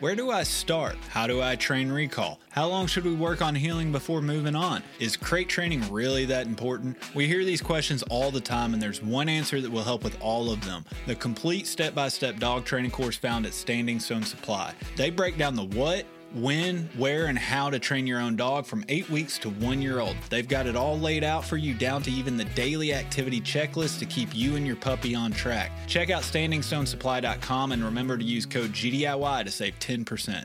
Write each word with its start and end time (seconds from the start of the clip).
Where 0.00 0.16
do 0.16 0.30
I 0.30 0.44
start? 0.44 0.96
How 1.10 1.26
do 1.26 1.42
I 1.42 1.56
train 1.56 1.92
recall? 1.92 2.40
How 2.48 2.66
long 2.66 2.86
should 2.86 3.04
we 3.04 3.14
work 3.14 3.42
on 3.42 3.54
heeling 3.54 3.92
before 3.92 4.22
moving 4.22 4.56
on? 4.56 4.82
Is 4.98 5.14
crate 5.14 5.50
training 5.50 5.92
really 5.92 6.24
that 6.24 6.46
important? 6.46 6.96
We 7.14 7.26
hear 7.26 7.44
these 7.44 7.60
questions 7.60 8.02
all 8.04 8.30
the 8.30 8.40
time, 8.40 8.72
and 8.72 8.82
there's 8.82 9.02
one 9.02 9.28
answer 9.28 9.60
that 9.60 9.70
will 9.70 9.84
help 9.84 10.02
with 10.02 10.16
all 10.22 10.50
of 10.50 10.64
them 10.64 10.86
the 11.06 11.14
complete 11.14 11.66
step 11.66 11.94
by 11.94 12.08
step 12.08 12.38
dog 12.38 12.64
training 12.64 12.92
course 12.92 13.18
found 13.18 13.44
at 13.44 13.52
Standing 13.52 14.00
Stone 14.00 14.22
Supply. 14.22 14.72
They 14.96 15.10
break 15.10 15.36
down 15.36 15.54
the 15.54 15.66
what, 15.66 16.06
when, 16.34 16.88
where, 16.96 17.26
and 17.26 17.38
how 17.38 17.70
to 17.70 17.78
train 17.78 18.06
your 18.06 18.20
own 18.20 18.36
dog 18.36 18.66
from 18.66 18.84
eight 18.88 19.08
weeks 19.10 19.38
to 19.38 19.50
one 19.50 19.82
year 19.82 20.00
old. 20.00 20.16
They've 20.28 20.46
got 20.46 20.66
it 20.66 20.76
all 20.76 20.98
laid 20.98 21.24
out 21.24 21.44
for 21.44 21.56
you 21.56 21.74
down 21.74 22.02
to 22.02 22.10
even 22.10 22.36
the 22.36 22.44
daily 22.44 22.92
activity 22.92 23.40
checklist 23.40 23.98
to 24.00 24.06
keep 24.06 24.34
you 24.34 24.56
and 24.56 24.66
your 24.66 24.76
puppy 24.76 25.14
on 25.14 25.32
track. 25.32 25.72
Check 25.86 26.10
out 26.10 26.22
standingstonesupply.com 26.22 27.72
and 27.72 27.84
remember 27.84 28.18
to 28.18 28.24
use 28.24 28.46
code 28.46 28.72
GDIY 28.72 29.44
to 29.44 29.50
save 29.50 29.78
10%. 29.78 30.44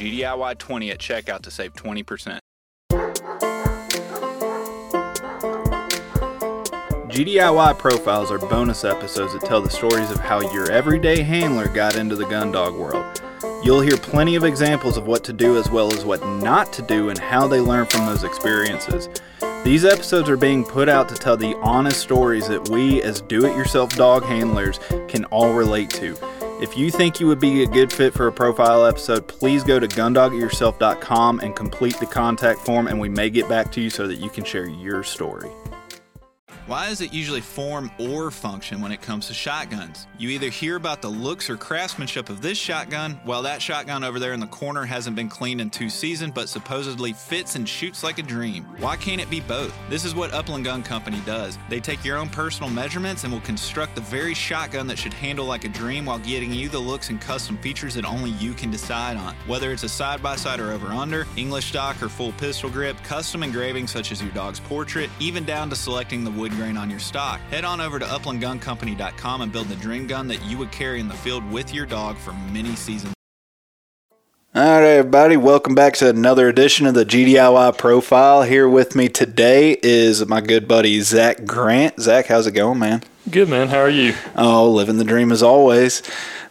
GDIY20 0.01 0.89
at 0.89 0.97
checkout 0.97 1.41
to 1.43 1.51
save 1.51 1.73
20%. 1.73 2.39
GDIY 7.11 7.77
profiles 7.77 8.31
are 8.31 8.39
bonus 8.39 8.83
episodes 8.83 9.33
that 9.33 9.43
tell 9.45 9.61
the 9.61 9.69
stories 9.69 10.09
of 10.09 10.17
how 10.17 10.41
your 10.53 10.71
everyday 10.71 11.21
handler 11.21 11.67
got 11.67 11.97
into 11.97 12.15
the 12.15 12.25
gun 12.25 12.51
dog 12.51 12.73
world. 12.73 13.21
You'll 13.63 13.81
hear 13.81 13.95
plenty 13.95 14.33
of 14.33 14.43
examples 14.43 14.97
of 14.97 15.05
what 15.05 15.23
to 15.25 15.33
do 15.33 15.59
as 15.59 15.69
well 15.69 15.93
as 15.93 16.03
what 16.03 16.25
not 16.25 16.73
to 16.73 16.81
do 16.81 17.09
and 17.09 17.19
how 17.19 17.47
they 17.47 17.59
learn 17.59 17.85
from 17.85 18.07
those 18.07 18.23
experiences. 18.23 19.07
These 19.63 19.85
episodes 19.85 20.27
are 20.29 20.37
being 20.37 20.65
put 20.65 20.89
out 20.89 21.09
to 21.09 21.15
tell 21.15 21.37
the 21.37 21.55
honest 21.57 22.01
stories 22.01 22.47
that 22.47 22.69
we, 22.69 23.03
as 23.03 23.21
do 23.21 23.45
it 23.45 23.55
yourself 23.55 23.91
dog 23.91 24.23
handlers, 24.23 24.79
can 25.07 25.25
all 25.25 25.53
relate 25.53 25.91
to. 25.91 26.17
If 26.61 26.77
you 26.77 26.91
think 26.91 27.19
you 27.19 27.25
would 27.25 27.39
be 27.39 27.63
a 27.63 27.67
good 27.67 27.91
fit 27.91 28.13
for 28.13 28.27
a 28.27 28.31
profile 28.31 28.85
episode, 28.85 29.27
please 29.27 29.63
go 29.63 29.79
to 29.79 29.87
gundogityourself.com 29.87 31.39
and 31.39 31.55
complete 31.55 31.99
the 31.99 32.05
contact 32.05 32.59
form, 32.59 32.87
and 32.87 32.99
we 32.99 33.09
may 33.09 33.31
get 33.31 33.49
back 33.49 33.71
to 33.71 33.81
you 33.81 33.89
so 33.89 34.05
that 34.05 34.17
you 34.17 34.29
can 34.29 34.43
share 34.43 34.67
your 34.67 35.03
story. 35.03 35.49
Why 36.67 36.89
is 36.89 37.01
it 37.01 37.11
usually 37.11 37.41
form 37.41 37.89
or 37.97 38.29
function 38.29 38.81
when 38.81 38.91
it 38.91 39.01
comes 39.01 39.27
to 39.27 39.33
shotguns? 39.33 40.05
You 40.19 40.29
either 40.29 40.49
hear 40.49 40.75
about 40.75 41.01
the 41.01 41.09
looks 41.09 41.49
or 41.49 41.57
craftsmanship 41.57 42.29
of 42.29 42.41
this 42.41 42.57
shotgun, 42.57 43.19
while 43.23 43.41
that 43.41 43.63
shotgun 43.63 44.03
over 44.03 44.19
there 44.19 44.33
in 44.33 44.39
the 44.39 44.45
corner 44.45 44.85
hasn't 44.85 45.15
been 45.15 45.27
cleaned 45.27 45.59
in 45.59 45.71
two 45.71 45.89
seasons 45.89 46.33
but 46.35 46.49
supposedly 46.49 47.13
fits 47.13 47.55
and 47.55 47.67
shoots 47.67 48.03
like 48.03 48.19
a 48.19 48.23
dream. 48.23 48.63
Why 48.77 48.95
can't 48.95 49.19
it 49.19 49.29
be 49.29 49.39
both? 49.39 49.75
This 49.89 50.05
is 50.05 50.13
what 50.13 50.33
Upland 50.33 50.65
Gun 50.65 50.83
Company 50.83 51.19
does. 51.25 51.57
They 51.67 51.79
take 51.79 52.05
your 52.05 52.17
own 52.17 52.29
personal 52.29 52.69
measurements 52.69 53.23
and 53.23 53.33
will 53.33 53.41
construct 53.41 53.95
the 53.95 54.01
very 54.01 54.35
shotgun 54.35 54.85
that 54.87 54.99
should 54.99 55.13
handle 55.13 55.45
like 55.45 55.65
a 55.65 55.69
dream 55.69 56.05
while 56.05 56.19
getting 56.19 56.53
you 56.53 56.69
the 56.69 56.79
looks 56.79 57.09
and 57.09 57.19
custom 57.19 57.57
features 57.57 57.95
that 57.95 58.05
only 58.05 58.29
you 58.31 58.53
can 58.53 58.69
decide 58.69 59.17
on. 59.17 59.33
Whether 59.47 59.71
it's 59.71 59.83
a 59.83 59.89
side 59.89 60.21
by 60.21 60.35
side 60.35 60.59
or 60.59 60.71
over 60.71 60.87
under, 60.87 61.25
English 61.35 61.69
stock 61.69 62.01
or 62.03 62.09
full 62.09 62.33
pistol 62.33 62.69
grip, 62.69 62.97
custom 63.03 63.41
engraving 63.41 63.87
such 63.87 64.11
as 64.11 64.21
your 64.21 64.31
dog's 64.31 64.59
portrait, 64.59 65.09
even 65.19 65.43
down 65.43 65.69
to 65.71 65.75
selecting 65.75 66.23
the 66.23 66.31
wood 66.31 66.50
grain 66.51 66.77
on 66.77 66.89
your 66.89 66.99
stock. 66.99 67.39
Head 67.49 67.65
on 67.65 67.81
over 67.81 67.99
to 67.99 68.05
uplandguncompany.com 68.05 69.41
and 69.41 69.51
build 69.51 69.67
the 69.67 69.75
dream 69.75 70.07
gun 70.07 70.27
that 70.27 70.43
you 70.45 70.57
would 70.57 70.71
carry 70.71 70.99
in 70.99 71.07
the 71.07 71.13
field 71.15 71.49
with 71.51 71.73
your 71.73 71.85
dog 71.85 72.17
for 72.17 72.33
many 72.51 72.75
seasons. 72.75 73.13
All 74.53 74.61
right, 74.61 74.83
everybody, 74.83 75.37
welcome 75.37 75.75
back 75.75 75.93
to 75.95 76.09
another 76.09 76.49
edition 76.49 76.85
of 76.85 76.93
the 76.93 77.05
GDIY 77.05 77.77
Profile. 77.77 78.43
Here 78.43 78.67
with 78.67 78.97
me 78.97 79.07
today 79.07 79.77
is 79.81 80.27
my 80.27 80.41
good 80.41 80.67
buddy 80.67 80.99
Zach 80.99 81.45
Grant. 81.45 81.97
Zach, 82.01 82.25
how's 82.25 82.47
it 82.47 82.51
going, 82.51 82.77
man? 82.77 83.01
Good, 83.29 83.49
man. 83.49 83.67
How 83.67 83.79
are 83.79 83.89
you? 83.89 84.15
Oh, 84.35 84.71
living 84.71 84.97
the 84.97 85.03
dream 85.03 85.31
as 85.31 85.43
always. 85.43 86.01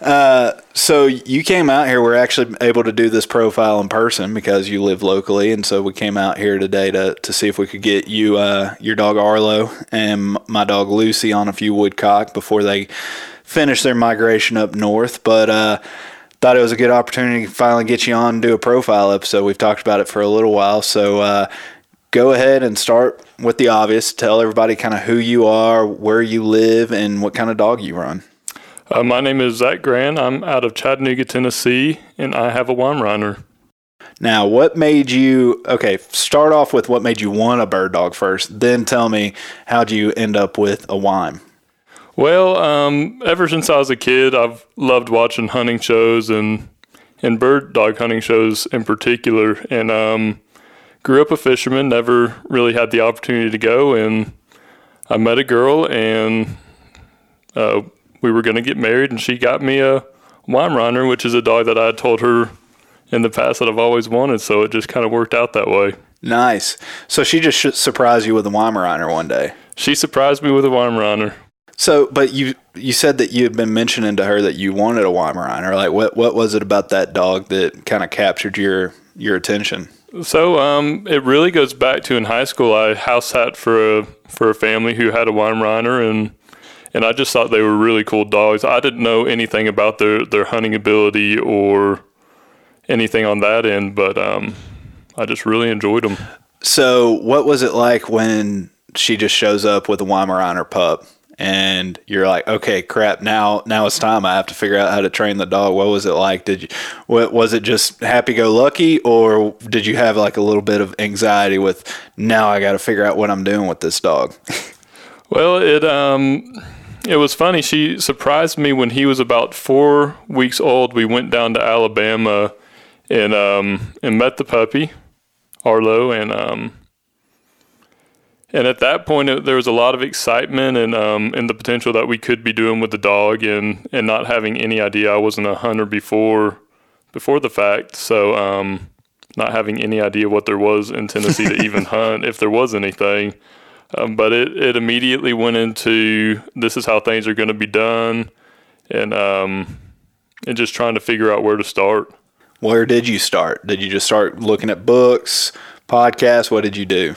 Uh, 0.01 0.53
so 0.73 1.07
you 1.07 1.43
came 1.43 1.69
out 1.69 1.89
here. 1.89 2.01
We're 2.01 2.15
actually 2.15 2.57
able 2.61 2.85
to 2.85 2.93
do 2.93 3.11
this 3.11 3.27
profile 3.27 3.81
in 3.81 3.89
person 3.89 4.33
because 4.33 4.69
you 4.69 4.83
live 4.83 5.03
locally, 5.03 5.51
and 5.51 5.67
so 5.67 5.83
we 5.83 5.93
came 5.93 6.17
out 6.17 6.39
here 6.39 6.59
today 6.59 6.93
to 6.93 7.17
to 7.17 7.33
see 7.33 7.49
if 7.49 7.59
we 7.59 7.67
could 7.67 7.83
get 7.83 8.07
you, 8.07 8.39
uh, 8.39 8.77
your 8.79 8.95
dog 8.95 9.17
Arlo, 9.17 9.71
and 9.91 10.39
my 10.47 10.65
dog 10.65 10.89
Lucy 10.89 11.33
on 11.33 11.49
a 11.49 11.53
few 11.53 11.75
woodcock 11.75 12.33
before 12.33 12.63
they 12.63 12.87
finish 13.43 13.83
their 13.83 13.97
migration 13.97 14.57
up 14.57 14.75
north. 14.75 15.25
But 15.25 15.51
uh, 15.51 15.81
thought 16.41 16.57
it 16.57 16.61
was 16.63 16.73
a 16.73 16.77
good 16.77 16.91
opportunity 16.91 17.47
to 17.47 17.51
finally 17.53 17.85
get 17.85 18.07
you 18.07 18.15
on 18.15 18.37
and 18.37 18.43
do 18.43 18.55
a 18.55 18.59
profile 18.59 19.11
episode. 19.11 19.45
We've 19.45 19.59
talked 19.59 19.83
about 19.83 20.01
it 20.01 20.09
for 20.09 20.23
a 20.23 20.29
little 20.29 20.53
while, 20.53 20.83
so 20.83 21.21
uh, 21.21 21.47
go 22.11 22.33
ahead 22.33 22.63
and 22.63 22.79
start 22.79 23.23
with 23.39 23.59
the 23.59 23.69
obvious. 23.69 24.13
Tell 24.13 24.41
everybody 24.41 24.77
kind 24.77 24.95
of 24.95 25.01
who 25.01 25.17
you 25.17 25.47
are, 25.47 25.87
where 25.87 26.23
you 26.23 26.45
live, 26.45 26.93
and 26.93 27.23
what 27.23 27.35
kind 27.35 27.51
of 27.51 27.57
dog 27.57 27.81
you 27.81 27.97
run. 27.97 28.23
Uh, 28.91 29.05
my 29.05 29.21
name 29.21 29.41
is 29.41 29.57
Zach 29.57 29.83
Grant. 29.83 30.19
I'm 30.19 30.43
out 30.43 30.65
of 30.65 30.75
Chattanooga, 30.75 31.25
Tennessee, 31.25 32.01
and 32.19 32.35
I 32.35 32.51
have 32.51 32.69
a 32.69 32.75
Weimaraner. 32.75 33.45
Now, 34.21 34.47
what 34.47 34.77
made 34.77 35.11
you 35.11 35.63
okay? 35.67 35.99
Start 36.09 36.53
off 36.53 36.73
with 36.73 36.89
what 36.89 37.03
made 37.03 37.21
you 37.21 37.31
want 37.31 37.61
a 37.61 37.67
bird 37.67 37.93
dog 37.93 38.15
first. 38.15 38.61
Then 38.61 38.85
tell 38.85 39.09
me 39.09 39.33
how'd 39.67 39.91
you 39.91 40.13
end 40.13 40.37
up 40.37 40.59
with 40.59 40.85
a 40.89 40.97
Weim. 40.97 41.41
Well, 42.17 42.57
um, 42.57 43.23
ever 43.25 43.49
since 43.49 43.71
I 43.71 43.79
was 43.79 43.89
a 43.89 43.97
kid, 43.97 44.35
I've 44.35 44.67
loved 44.77 45.09
watching 45.09 45.49
hunting 45.49 45.79
shows 45.79 46.29
and 46.29 46.69
and 47.23 47.39
bird 47.39 47.73
dog 47.73 47.99
hunting 47.99 48.21
shows 48.21 48.67
in 48.67 48.85
particular. 48.85 49.55
And 49.71 49.91
um, 49.91 50.41
grew 51.03 51.23
up 51.23 51.31
a 51.31 51.37
fisherman. 51.37 51.89
Never 51.89 52.37
really 52.49 52.73
had 52.73 52.91
the 52.91 53.01
opportunity 53.01 53.51
to 53.51 53.59
go. 53.59 53.95
And 53.95 54.33
I 55.09 55.17
met 55.17 55.39
a 55.39 55.45
girl, 55.45 55.87
and 55.87 56.57
uh, 57.55 57.83
we 58.21 58.31
were 58.31 58.43
going 58.43 58.57
to 58.57 58.63
get 58.63 58.77
married, 58.77 59.11
and 59.11 59.21
she 59.21 59.39
got 59.39 59.63
me 59.63 59.81
a 59.81 60.05
Weimaraner, 60.47 61.09
which 61.09 61.25
is 61.25 61.35
a 61.35 61.43
dog 61.43 61.67
that 61.67 61.79
I 61.79 61.87
had 61.87 61.99
told 61.99 62.21
her 62.21 62.51
in 63.11 63.23
the 63.23 63.31
past 63.31 63.59
that 63.59 63.69
I've 63.69 63.79
always 63.79 64.09
wanted. 64.09 64.41
So 64.41 64.63
it 64.63 64.71
just 64.71 64.89
kind 64.89 65.05
of 65.05 65.13
worked 65.13 65.35
out 65.35 65.53
that 65.53 65.69
way. 65.69 65.95
Nice. 66.23 66.77
So 67.09 67.25
she 67.25 67.41
just 67.41 67.77
surprised 67.77 68.27
you 68.27 68.35
with 68.35 68.47
a 68.47 68.51
Weimaraner 68.51 69.11
one 69.11 69.29
day. 69.29 69.55
She 69.77 69.95
surprised 69.95 70.43
me 70.43 70.51
with 70.51 70.65
a 70.65 70.69
Weimaraner. 70.69 71.35
So, 71.77 72.09
but 72.13 72.35
you 72.35 72.55
you 72.75 72.93
said 72.93 73.17
that 73.19 73.33
you 73.33 73.45
had 73.45 73.57
been 73.57 73.73
mentioning 73.73 74.15
to 74.17 74.27
her 74.27 74.43
that 74.43 74.55
you 74.55 74.75
wanted 74.75 75.05
a 75.05 75.09
Weimaraner. 75.09 75.75
Like, 75.75 75.93
what 75.93 76.15
what 76.15 76.35
was 76.35 76.55
it 76.55 76.63
about 76.63 76.91
that 76.91 77.15
dog 77.15 77.49
that 77.49 77.87
kind 77.87 78.05
of 78.05 78.11
captured 78.11 78.59
your 78.59 78.93
your 79.17 79.35
attention? 79.35 79.89
So, 80.23 80.59
um, 80.59 81.07
it 81.09 81.23
really 81.23 81.51
goes 81.51 81.73
back 81.73 82.03
to 82.05 82.17
in 82.17 82.25
high 82.25 82.45
school. 82.45 82.75
I 82.75 82.95
house 82.95 83.27
sat 83.27 83.57
for 83.57 83.99
a 83.99 84.05
for 84.27 84.51
a 84.51 84.55
family 84.55 84.95
who 84.95 85.11
had 85.11 85.29
a 85.29 85.31
Weimaraner, 85.31 86.09
and 86.09 86.33
and 86.93 87.05
I 87.05 87.13
just 87.13 87.33
thought 87.33 87.51
they 87.51 87.63
were 87.63 87.77
really 87.77 88.03
cool 88.03 88.25
dogs. 88.25 88.65
I 88.65 88.81
didn't 88.81 89.03
know 89.03 89.25
anything 89.25 89.69
about 89.69 89.99
their 89.99 90.25
their 90.25 90.45
hunting 90.45 90.75
ability 90.75 91.39
or 91.39 92.01
anything 92.89 93.25
on 93.25 93.41
that 93.41 93.65
end, 93.65 93.95
but 93.95 94.19
um, 94.19 94.55
I 95.17 95.27
just 95.27 95.47
really 95.47 95.71
enjoyed 95.71 96.03
them. 96.03 96.17
So, 96.63 97.13
what 97.13 97.47
was 97.47 97.63
it 97.63 97.73
like 97.73 98.09
when 98.09 98.71
she 98.97 99.17
just 99.17 99.35
shows 99.35 99.65
up 99.65 99.89
with 99.89 100.01
a 100.01 100.05
Weimaraner 100.05 100.69
pup? 100.69 101.07
And 101.41 101.99
you're 102.07 102.29
like, 102.29 102.47
okay, 102.47 102.83
crap, 102.83 103.23
now 103.23 103.63
now 103.65 103.87
it's 103.87 103.99
time. 103.99 104.27
I 104.27 104.37
have 104.37 104.47
to 104.49 104.55
figure 104.55 104.77
out 104.77 104.93
how 104.93 105.01
to 105.01 105.09
train 105.09 105.39
the 105.39 105.47
dog. 105.47 105.75
What 105.75 105.87
was 105.87 106.05
it 106.05 106.13
like? 106.13 106.45
Did 106.45 106.63
you 106.63 106.69
what 107.07 107.33
was 107.33 107.55
it 107.55 107.63
just 107.63 107.99
happy 108.01 108.35
go 108.35 108.53
lucky 108.53 108.99
or 109.01 109.57
did 109.71 109.87
you 109.87 109.97
have 109.97 110.19
like 110.19 110.37
a 110.37 110.43
little 110.43 110.63
bit 110.63 110.83
of 110.83 110.95
anxiety 110.99 111.57
with 111.57 111.91
now 112.19 112.49
I 112.49 112.61
got 112.61 112.73
to 112.73 112.79
figure 112.79 113.07
out 113.07 113.17
what 113.17 113.31
I'm 113.31 113.43
doing 113.43 113.67
with 113.69 113.81
this 113.81 113.99
dog? 114.01 114.35
well, 115.31 115.57
it 115.57 115.83
um 115.83 116.45
it 117.09 117.17
was 117.17 117.33
funny. 117.33 117.63
She 117.63 117.99
surprised 117.99 118.59
me 118.59 118.75
when 118.75 118.91
he 118.91 119.07
was 119.07 119.19
about 119.19 119.55
4 119.55 120.15
weeks 120.29 120.61
old. 120.61 120.93
We 120.93 121.07
went 121.07 121.31
down 121.31 121.55
to 121.55 121.63
Alabama 121.63 122.53
and 123.09 123.33
um 123.33 123.95
and 124.03 124.19
met 124.19 124.37
the 124.37 124.45
puppy 124.45 124.91
Arlo 125.65 126.13
and 126.13 126.31
um 126.33 126.73
and 128.53 128.67
at 128.67 128.81
that 128.81 129.07
point, 129.07 129.29
it, 129.29 129.45
there 129.45 129.57
was 129.57 129.67
a 129.67 129.73
lot 129.73 129.95
of 129.95 130.03
excitement 130.03 130.77
and 130.77 130.95
um, 130.95 131.33
and 131.35 131.49
the 131.49 131.55
potential 131.55 131.93
that 131.93 132.09
we 132.09 132.19
could 132.19 132.43
be 132.43 132.53
doing 132.53 132.81
with 132.81 132.91
the 132.91 132.99
dog, 132.99 133.43
and 133.43 133.87
and 133.93 134.07
not 134.07 134.27
having 134.27 134.57
any 134.57 134.81
idea. 134.81 135.13
I 135.13 135.19
wasn't 135.19 135.47
a 135.47 135.55
hunter 135.55 135.87
before 135.87 136.59
before 137.13 137.41
the 137.41 137.51
fact, 137.51 137.97
so 137.97 138.35
um, 138.35 138.91
not 139.37 139.53
having 139.53 139.83
any 139.83 140.01
idea 140.01 140.29
what 140.29 140.47
there 140.47 140.59
was 140.59 140.91
in 140.91 141.09
Tennessee 141.09 141.49
to 141.49 141.63
even 141.63 141.85
hunt, 141.97 142.25
if 142.25 142.39
there 142.39 142.51
was 142.51 142.75
anything. 142.75 143.35
Um, 143.97 144.15
but 144.15 144.33
it, 144.33 144.57
it 144.57 144.77
immediately 144.77 145.33
went 145.33 145.57
into 145.57 146.41
this 146.55 146.77
is 146.77 146.87
how 146.87 147.01
things 147.01 147.27
are 147.27 147.35
going 147.35 147.49
to 147.49 147.55
be 147.55 147.67
done, 147.67 148.31
and 148.91 149.15
um, 149.15 149.79
and 150.47 150.57
just 150.57 150.75
trying 150.75 150.95
to 150.95 151.01
figure 151.01 151.33
out 151.33 151.43
where 151.43 151.57
to 151.57 151.65
start. 151.65 152.13
Where 152.61 152.85
did 152.85 153.09
you 153.09 153.19
start? 153.19 153.67
Did 153.67 153.81
you 153.81 153.89
just 153.89 154.07
start 154.07 154.41
looking 154.41 154.71
at 154.71 154.85
books, 154.85 155.53
podcasts? 155.89 156.51
What 156.51 156.63
did 156.63 156.77
you 156.77 156.85
do? 156.85 157.15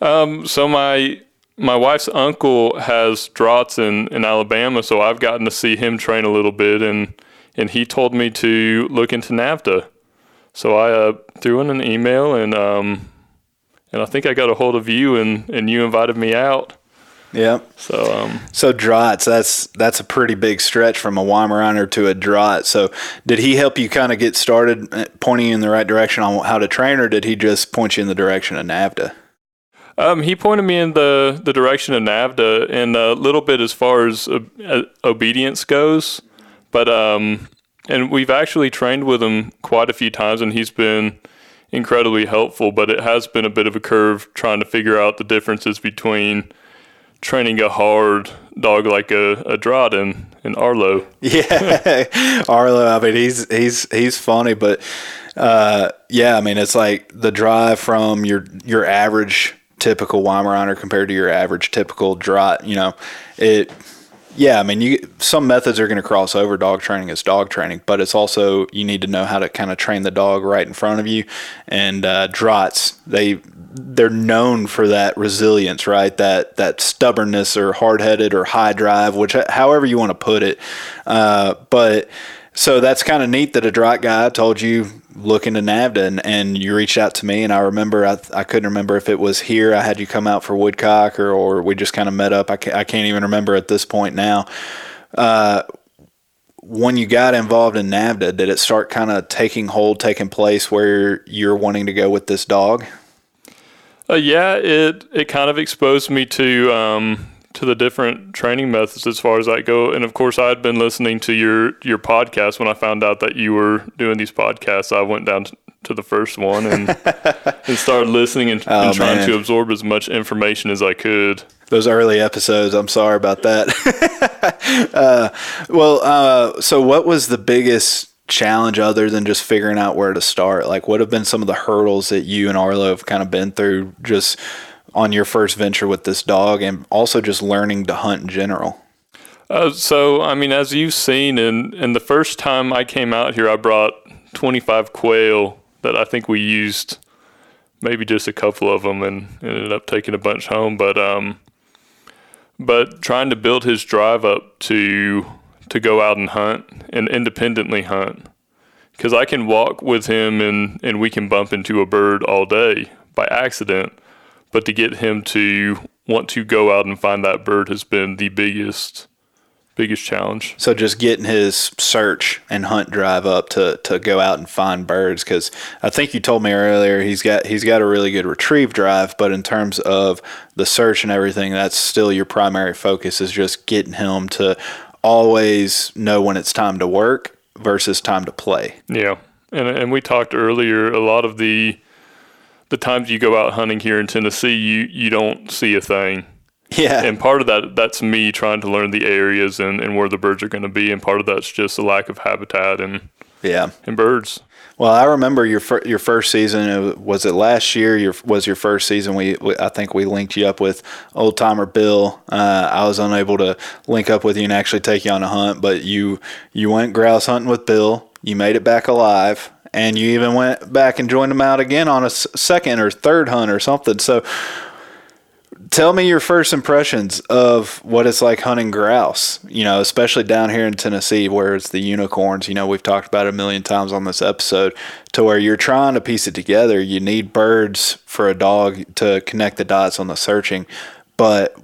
Um, 0.00 0.46
so 0.46 0.68
my 0.68 1.20
my 1.56 1.76
wife's 1.76 2.08
uncle 2.08 2.78
has 2.80 3.28
Drahts 3.28 3.78
in, 3.78 4.08
in 4.08 4.24
Alabama, 4.24 4.82
so 4.82 5.00
I've 5.02 5.20
gotten 5.20 5.44
to 5.44 5.50
see 5.50 5.76
him 5.76 5.98
train 5.98 6.24
a 6.24 6.30
little 6.30 6.52
bit, 6.52 6.82
and 6.82 7.14
and 7.54 7.70
he 7.70 7.84
told 7.84 8.14
me 8.14 8.30
to 8.30 8.88
look 8.90 9.12
into 9.12 9.32
NAVHDA. 9.32 9.86
So 10.52 10.76
I 10.76 10.90
uh, 10.90 11.12
threw 11.40 11.60
in 11.60 11.70
an 11.70 11.82
email, 11.82 12.34
and 12.34 12.54
um, 12.54 13.08
and 13.92 14.02
I 14.02 14.06
think 14.06 14.26
I 14.26 14.34
got 14.34 14.50
a 14.50 14.54
hold 14.54 14.74
of 14.74 14.88
you, 14.88 15.16
and, 15.16 15.48
and 15.50 15.68
you 15.68 15.84
invited 15.84 16.16
me 16.16 16.34
out. 16.34 16.74
Yeah. 17.32 17.60
So 17.76 18.12
um, 18.12 18.40
so 18.52 18.72
Drahts 18.72 19.24
that's 19.24 19.66
that's 19.68 20.00
a 20.00 20.04
pretty 20.04 20.34
big 20.34 20.60
stretch 20.60 20.98
from 20.98 21.16
a 21.16 21.24
Weimaraner 21.24 21.88
to 21.92 22.08
a 22.08 22.14
Draht. 22.14 22.64
So 22.64 22.90
did 23.26 23.38
he 23.38 23.56
help 23.56 23.78
you 23.78 23.88
kind 23.88 24.12
of 24.12 24.18
get 24.18 24.34
started, 24.34 24.92
uh, 24.92 25.04
pointing 25.20 25.48
you 25.48 25.54
in 25.54 25.60
the 25.60 25.70
right 25.70 25.86
direction 25.86 26.24
on 26.24 26.44
how 26.44 26.58
to 26.58 26.66
train, 26.66 26.98
or 26.98 27.08
did 27.08 27.24
he 27.24 27.36
just 27.36 27.72
point 27.72 27.96
you 27.96 28.02
in 28.02 28.08
the 28.08 28.14
direction 28.14 28.56
of 28.56 28.66
NAVHDA? 28.66 29.14
Um, 29.98 30.22
he 30.22 30.34
pointed 30.34 30.62
me 30.62 30.78
in 30.78 30.92
the, 30.94 31.40
the 31.42 31.52
direction 31.52 31.94
of 31.94 32.02
NAVHDA 32.02 32.70
and 32.70 32.96
a 32.96 33.12
little 33.12 33.40
bit 33.40 33.60
as 33.60 33.72
far 33.72 34.06
as 34.06 34.28
uh, 34.28 34.82
obedience 35.04 35.64
goes, 35.64 36.22
but 36.70 36.88
um, 36.88 37.48
and 37.88 38.10
we've 38.10 38.30
actually 38.30 38.70
trained 38.70 39.04
with 39.04 39.22
him 39.22 39.52
quite 39.62 39.90
a 39.90 39.92
few 39.92 40.10
times, 40.10 40.40
and 40.40 40.52
he's 40.52 40.70
been 40.70 41.18
incredibly 41.72 42.26
helpful. 42.26 42.72
But 42.72 42.90
it 42.90 43.00
has 43.00 43.26
been 43.26 43.44
a 43.44 43.50
bit 43.50 43.66
of 43.66 43.74
a 43.76 43.80
curve 43.80 44.28
trying 44.34 44.60
to 44.60 44.66
figure 44.66 44.98
out 44.98 45.18
the 45.18 45.24
differences 45.24 45.78
between 45.78 46.50
training 47.20 47.60
a 47.60 47.68
hard 47.68 48.30
dog 48.58 48.86
like 48.86 49.10
a, 49.10 49.42
a 49.46 50.00
and, 50.00 50.34
and 50.44 50.56
Arlo. 50.56 51.06
Yeah, 51.20 52.44
Arlo. 52.48 52.86
I 52.86 53.00
mean, 53.00 53.14
he's 53.14 53.46
he's 53.50 53.90
he's 53.92 54.18
funny, 54.18 54.54
but 54.54 54.80
uh, 55.36 55.90
yeah, 56.08 56.36
I 56.36 56.40
mean, 56.40 56.58
it's 56.58 56.74
like 56.74 57.12
the 57.14 57.32
drive 57.32 57.78
from 57.78 58.24
your 58.24 58.44
your 58.64 58.84
average 58.84 59.54
typical 59.80 60.22
Weimaraner 60.22 60.78
compared 60.78 61.08
to 61.08 61.14
your 61.14 61.28
average 61.28 61.70
typical 61.70 62.16
Draht. 62.16 62.66
You 62.66 62.76
know, 62.76 62.94
it 63.36 63.72
yeah, 64.36 64.60
I 64.60 64.62
mean, 64.62 64.80
you 64.80 65.08
some 65.18 65.46
methods 65.46 65.80
are 65.80 65.88
going 65.88 65.96
to 65.96 66.02
cross 66.02 66.34
over. 66.34 66.56
Dog 66.56 66.80
training 66.80 67.08
is 67.08 67.22
dog 67.22 67.50
training, 67.50 67.82
but 67.84 68.00
it's 68.00 68.14
also 68.14 68.66
you 68.72 68.84
need 68.84 69.00
to 69.00 69.08
know 69.08 69.24
how 69.24 69.38
to 69.38 69.48
kind 69.48 69.70
of 69.72 69.76
train 69.76 70.02
the 70.02 70.10
dog 70.10 70.44
right 70.44 70.66
in 70.66 70.72
front 70.72 71.00
of 71.00 71.06
you. 71.06 71.24
And 71.66 72.04
uh, 72.04 72.28
they 73.06 73.34
they're 73.72 74.08
known 74.08 74.66
for 74.66 74.88
that 74.88 75.16
resilience, 75.16 75.86
right? 75.86 76.16
That 76.16 76.56
that 76.56 76.80
stubbornness 76.80 77.56
or 77.56 77.72
hard 77.72 78.00
headed 78.00 78.32
or 78.32 78.44
high 78.44 78.72
drive, 78.72 79.16
which 79.16 79.34
however 79.48 79.84
you 79.84 79.98
want 79.98 80.10
to 80.10 80.14
put 80.14 80.42
it. 80.42 80.60
Uh, 81.06 81.54
but 81.68 82.08
so 82.54 82.80
that's 82.80 83.02
kind 83.02 83.22
of 83.22 83.30
neat 83.30 83.52
that 83.54 83.66
a 83.66 83.72
Draht 83.72 84.00
guy 84.00 84.28
told 84.28 84.60
you 84.60 84.99
look 85.16 85.46
into 85.46 85.60
NAVHDA 85.60 86.06
and, 86.06 86.26
and 86.26 86.58
you 86.62 86.74
reached 86.74 86.98
out 86.98 87.14
to 87.14 87.26
me 87.26 87.42
and 87.42 87.52
I 87.52 87.58
remember 87.58 88.06
I, 88.06 88.18
I 88.32 88.44
couldn't 88.44 88.68
remember 88.68 88.96
if 88.96 89.08
it 89.08 89.18
was 89.18 89.40
here 89.40 89.74
I 89.74 89.82
had 89.82 89.98
you 89.98 90.06
come 90.06 90.26
out 90.26 90.44
for 90.44 90.56
Woodcock 90.56 91.18
or, 91.18 91.30
or 91.32 91.62
we 91.62 91.74
just 91.74 91.92
kind 91.92 92.08
of 92.08 92.14
met 92.14 92.32
up. 92.32 92.50
I 92.50 92.56
can't, 92.56 92.76
I 92.76 92.84
can't 92.84 93.06
even 93.06 93.22
remember 93.22 93.54
at 93.54 93.68
this 93.68 93.84
point 93.84 94.14
now. 94.14 94.46
Uh, 95.16 95.62
when 96.62 96.96
you 96.96 97.06
got 97.06 97.34
involved 97.34 97.76
in 97.76 97.88
NAVHDA 97.88 98.36
did 98.36 98.48
it 98.48 98.58
start 98.58 98.90
kind 98.90 99.10
of 99.10 99.28
taking 99.28 99.68
hold 99.68 99.98
taking 99.98 100.28
place 100.28 100.70
where 100.70 101.24
you're 101.26 101.56
wanting 101.56 101.86
to 101.86 101.92
go 101.92 102.08
with 102.08 102.26
this 102.26 102.44
dog? 102.44 102.84
Uh, 104.08 104.14
yeah 104.14 104.54
it 104.54 105.04
it 105.12 105.26
kind 105.26 105.50
of 105.50 105.58
exposed 105.58 106.10
me 106.10 106.26
to 106.26 106.72
um, 106.72 107.29
to 107.54 107.64
the 107.64 107.74
different 107.74 108.32
training 108.34 108.70
methods 108.70 109.06
as 109.06 109.18
far 109.18 109.38
as 109.38 109.46
that 109.46 109.64
go. 109.66 109.92
And 109.92 110.04
of 110.04 110.14
course, 110.14 110.38
I 110.38 110.48
had 110.48 110.62
been 110.62 110.78
listening 110.78 111.20
to 111.20 111.32
your 111.32 111.72
your 111.82 111.98
podcast 111.98 112.58
when 112.58 112.68
I 112.68 112.74
found 112.74 113.02
out 113.02 113.20
that 113.20 113.36
you 113.36 113.52
were 113.52 113.84
doing 113.96 114.18
these 114.18 114.32
podcasts. 114.32 114.96
I 114.96 115.02
went 115.02 115.26
down 115.26 115.46
to 115.82 115.94
the 115.94 116.02
first 116.02 116.38
one 116.38 116.66
and 116.66 116.88
and 117.66 117.78
started 117.78 118.08
listening 118.08 118.50
and, 118.50 118.62
oh, 118.66 118.86
and 118.86 118.94
trying 118.94 119.16
man. 119.18 119.28
to 119.28 119.36
absorb 119.36 119.70
as 119.70 119.82
much 119.82 120.08
information 120.08 120.70
as 120.70 120.82
I 120.82 120.94
could. 120.94 121.42
Those 121.68 121.86
early 121.86 122.20
episodes, 122.20 122.74
I'm 122.74 122.88
sorry 122.88 123.16
about 123.16 123.42
that. 123.42 124.90
uh, 124.94 125.30
well, 125.68 126.00
uh, 126.02 126.60
so 126.60 126.80
what 126.80 127.06
was 127.06 127.28
the 127.28 127.38
biggest 127.38 128.08
challenge 128.28 128.78
other 128.78 129.08
than 129.08 129.24
just 129.24 129.42
figuring 129.42 129.78
out 129.78 129.96
where 129.96 130.12
to 130.12 130.20
start? 130.20 130.66
Like, 130.66 130.88
what 130.88 131.00
have 131.00 131.10
been 131.10 131.24
some 131.24 131.42
of 131.42 131.46
the 131.46 131.54
hurdles 131.54 132.08
that 132.08 132.22
you 132.22 132.48
and 132.48 132.58
Arlo 132.58 132.88
have 132.88 133.06
kind 133.06 133.22
of 133.22 133.30
been 133.30 133.52
through 133.52 133.94
just 134.02 134.38
on 134.94 135.12
your 135.12 135.24
first 135.24 135.56
venture 135.56 135.86
with 135.86 136.04
this 136.04 136.22
dog 136.22 136.62
and 136.62 136.86
also 136.90 137.20
just 137.20 137.42
learning 137.42 137.86
to 137.86 137.94
hunt 137.94 138.22
in 138.22 138.28
general? 138.28 138.80
Uh, 139.48 139.70
so, 139.70 140.22
I 140.22 140.34
mean, 140.34 140.52
as 140.52 140.72
you've 140.72 140.94
seen, 140.94 141.36
and 141.36 141.74
and 141.74 141.94
the 141.94 142.00
first 142.00 142.38
time 142.38 142.72
I 142.72 142.84
came 142.84 143.12
out 143.12 143.34
here, 143.34 143.48
I 143.48 143.56
brought 143.56 143.92
25 144.34 144.92
quail 144.92 145.58
that 145.82 145.96
I 145.96 146.04
think 146.04 146.28
we 146.28 146.40
used 146.40 146.98
maybe 147.80 148.04
just 148.04 148.28
a 148.28 148.32
couple 148.32 148.72
of 148.72 148.82
them 148.82 149.02
and 149.02 149.26
ended 149.42 149.72
up 149.72 149.86
taking 149.86 150.14
a 150.14 150.18
bunch 150.18 150.46
home. 150.46 150.76
But 150.76 150.96
um, 150.96 151.40
but 152.60 153.02
trying 153.02 153.30
to 153.30 153.36
build 153.36 153.64
his 153.64 153.84
drive 153.84 154.24
up 154.24 154.58
to 154.60 155.26
to 155.68 155.80
go 155.80 156.00
out 156.00 156.16
and 156.16 156.30
hunt 156.30 156.64
and 156.90 157.08
independently 157.08 157.82
hunt, 157.82 158.26
because 158.92 159.12
I 159.12 159.24
can 159.24 159.48
walk 159.48 159.82
with 159.82 160.06
him 160.06 160.40
and 160.40 160.78
and 160.84 161.00
we 161.00 161.10
can 161.10 161.28
bump 161.28 161.52
into 161.52 161.80
a 161.80 161.86
bird 161.86 162.22
all 162.22 162.46
day 162.46 162.90
by 163.16 163.26
accident 163.26 163.92
but 164.52 164.64
to 164.66 164.72
get 164.72 164.96
him 164.96 165.22
to 165.22 165.88
want 166.06 166.28
to 166.30 166.44
go 166.44 166.76
out 166.76 166.86
and 166.86 166.98
find 166.98 167.24
that 167.24 167.44
bird 167.44 167.68
has 167.68 167.84
been 167.84 168.16
the 168.16 168.28
biggest 168.28 169.06
biggest 169.76 170.04
challenge. 170.04 170.54
So 170.58 170.74
just 170.74 170.98
getting 170.98 171.24
his 171.24 171.70
search 171.78 172.42
and 172.50 172.66
hunt 172.66 172.90
drive 172.90 173.24
up 173.24 173.48
to, 173.50 173.80
to 173.84 173.98
go 173.98 174.20
out 174.20 174.38
and 174.38 174.46
find 174.46 174.86
birds 174.86 175.24
because 175.24 175.50
I 175.82 175.88
think 175.88 176.12
you 176.12 176.20
told 176.20 176.42
me 176.42 176.52
earlier 176.52 177.00
he's 177.00 177.22
got 177.22 177.46
he's 177.46 177.64
got 177.64 177.80
a 177.80 177.86
really 177.86 178.10
good 178.10 178.26
retrieve 178.26 178.74
drive, 178.74 179.14
but 179.16 179.32
in 179.32 179.42
terms 179.42 179.78
of 179.78 180.20
the 180.54 180.66
search 180.66 181.02
and 181.02 181.10
everything, 181.10 181.52
that's 181.52 181.76
still 181.76 182.12
your 182.12 182.26
primary 182.26 182.74
focus 182.74 183.22
is 183.22 183.32
just 183.32 183.66
getting 183.66 183.94
him 183.94 184.28
to 184.30 184.54
always 185.02 185.96
know 185.96 186.20
when 186.20 186.36
it's 186.36 186.52
time 186.52 186.78
to 186.78 186.86
work 186.86 187.38
versus 187.58 188.02
time 188.02 188.26
to 188.26 188.32
play. 188.32 188.80
Yeah, 188.86 189.16
and 189.50 189.66
and 189.66 189.90
we 189.90 190.02
talked 190.02 190.34
earlier 190.34 190.92
a 190.92 191.00
lot 191.00 191.24
of 191.24 191.38
the 191.38 191.78
the 192.70 192.76
times 192.76 193.10
you 193.10 193.18
go 193.18 193.36
out 193.36 193.52
hunting 193.52 193.80
here 193.80 194.00
in 194.00 194.06
Tennessee, 194.06 194.54
you 194.54 194.88
you 194.90 195.10
don't 195.10 195.50
see 195.50 195.74
a 195.74 195.80
thing. 195.80 196.24
Yeah. 196.76 197.02
And 197.02 197.18
part 197.18 197.40
of 197.40 197.46
that 197.48 197.76
that's 197.76 198.00
me 198.00 198.32
trying 198.32 198.60
to 198.62 198.70
learn 198.70 198.92
the 198.92 199.04
areas 199.04 199.60
and, 199.60 199.80
and 199.80 199.96
where 199.96 200.08
the 200.08 200.18
birds 200.18 200.42
are 200.42 200.48
going 200.48 200.62
to 200.62 200.68
be, 200.68 200.90
and 200.90 201.02
part 201.02 201.20
of 201.20 201.26
that's 201.26 201.50
just 201.50 201.78
a 201.78 201.82
lack 201.82 202.08
of 202.08 202.18
habitat 202.18 202.80
and 202.80 203.08
yeah 203.42 203.70
and 203.84 203.96
birds. 203.96 204.40
Well, 204.78 204.92
I 204.92 205.04
remember 205.04 205.44
your 205.44 205.60
fir- 205.60 205.82
your 205.84 205.98
first 205.98 206.30
season. 206.30 207.04
Was 207.04 207.26
it 207.26 207.34
last 207.34 207.74
year? 207.74 207.98
Your 207.98 208.14
was 208.24 208.46
your 208.46 208.56
first 208.56 208.86
season. 208.86 209.14
We, 209.14 209.36
we 209.40 209.56
I 209.58 209.68
think 209.68 209.92
we 209.92 210.04
linked 210.04 210.36
you 210.36 210.46
up 210.46 210.60
with 210.60 210.82
old 211.14 211.36
timer 211.36 211.66
Bill. 211.66 212.22
Uh, 212.30 212.70
I 212.72 212.86
was 212.86 212.98
unable 212.98 213.36
to 213.38 213.58
link 213.88 214.08
up 214.08 214.24
with 214.24 214.36
you 214.36 214.44
and 214.44 214.52
actually 214.52 214.80
take 214.80 215.04
you 215.04 215.10
on 215.10 215.22
a 215.22 215.28
hunt, 215.28 215.60
but 215.60 215.82
you 215.82 216.20
you 216.52 216.70
went 216.70 216.92
grouse 216.92 217.26
hunting 217.26 217.50
with 217.50 217.66
Bill. 217.66 218.08
You 218.22 218.36
made 218.36 218.54
it 218.54 218.64
back 218.64 218.86
alive, 218.86 219.50
and 219.72 219.98
you 219.98 220.10
even 220.10 220.34
went 220.34 220.72
back 220.72 220.98
and 220.98 221.08
joined 221.08 221.30
them 221.30 221.40
out 221.40 221.60
again 221.60 221.88
on 221.88 222.04
a 222.04 222.10
second 222.10 222.80
or 222.80 222.90
third 222.90 223.28
hunt 223.28 223.50
or 223.50 223.60
something. 223.60 223.98
So, 223.98 224.24
tell 225.70 225.92
me 225.92 226.08
your 226.08 226.20
first 226.20 226.52
impressions 226.52 227.20
of 227.20 227.78
what 227.84 228.06
it's 228.06 228.20
like 228.20 228.40
hunting 228.40 228.70
grouse. 228.70 229.38
You 229.48 229.64
know, 229.64 229.80
especially 229.80 230.24
down 230.24 230.50
here 230.50 230.66
in 230.66 230.74
Tennessee, 230.74 231.28
where 231.28 231.54
it's 231.54 231.68
the 231.68 231.80
unicorns. 231.80 232.48
You 232.48 232.54
know, 232.54 232.66
we've 232.66 232.82
talked 232.82 233.06
about 233.06 233.26
a 233.26 233.32
million 233.32 233.62
times 233.62 233.92
on 233.92 234.04
this 234.04 234.22
episode. 234.22 234.74
To 235.12 235.24
where 235.24 235.38
you're 235.38 235.56
trying 235.56 235.94
to 235.94 236.00
piece 236.00 236.26
it 236.26 236.34
together, 236.34 236.80
you 236.80 237.00
need 237.00 237.32
birds 237.32 237.98
for 238.06 238.28
a 238.28 238.34
dog 238.34 238.94
to 238.96 239.20
connect 239.22 239.56
the 239.56 239.64
dots 239.64 240.00
on 240.00 240.06
the 240.06 240.16
searching, 240.16 240.66
but 241.16 241.56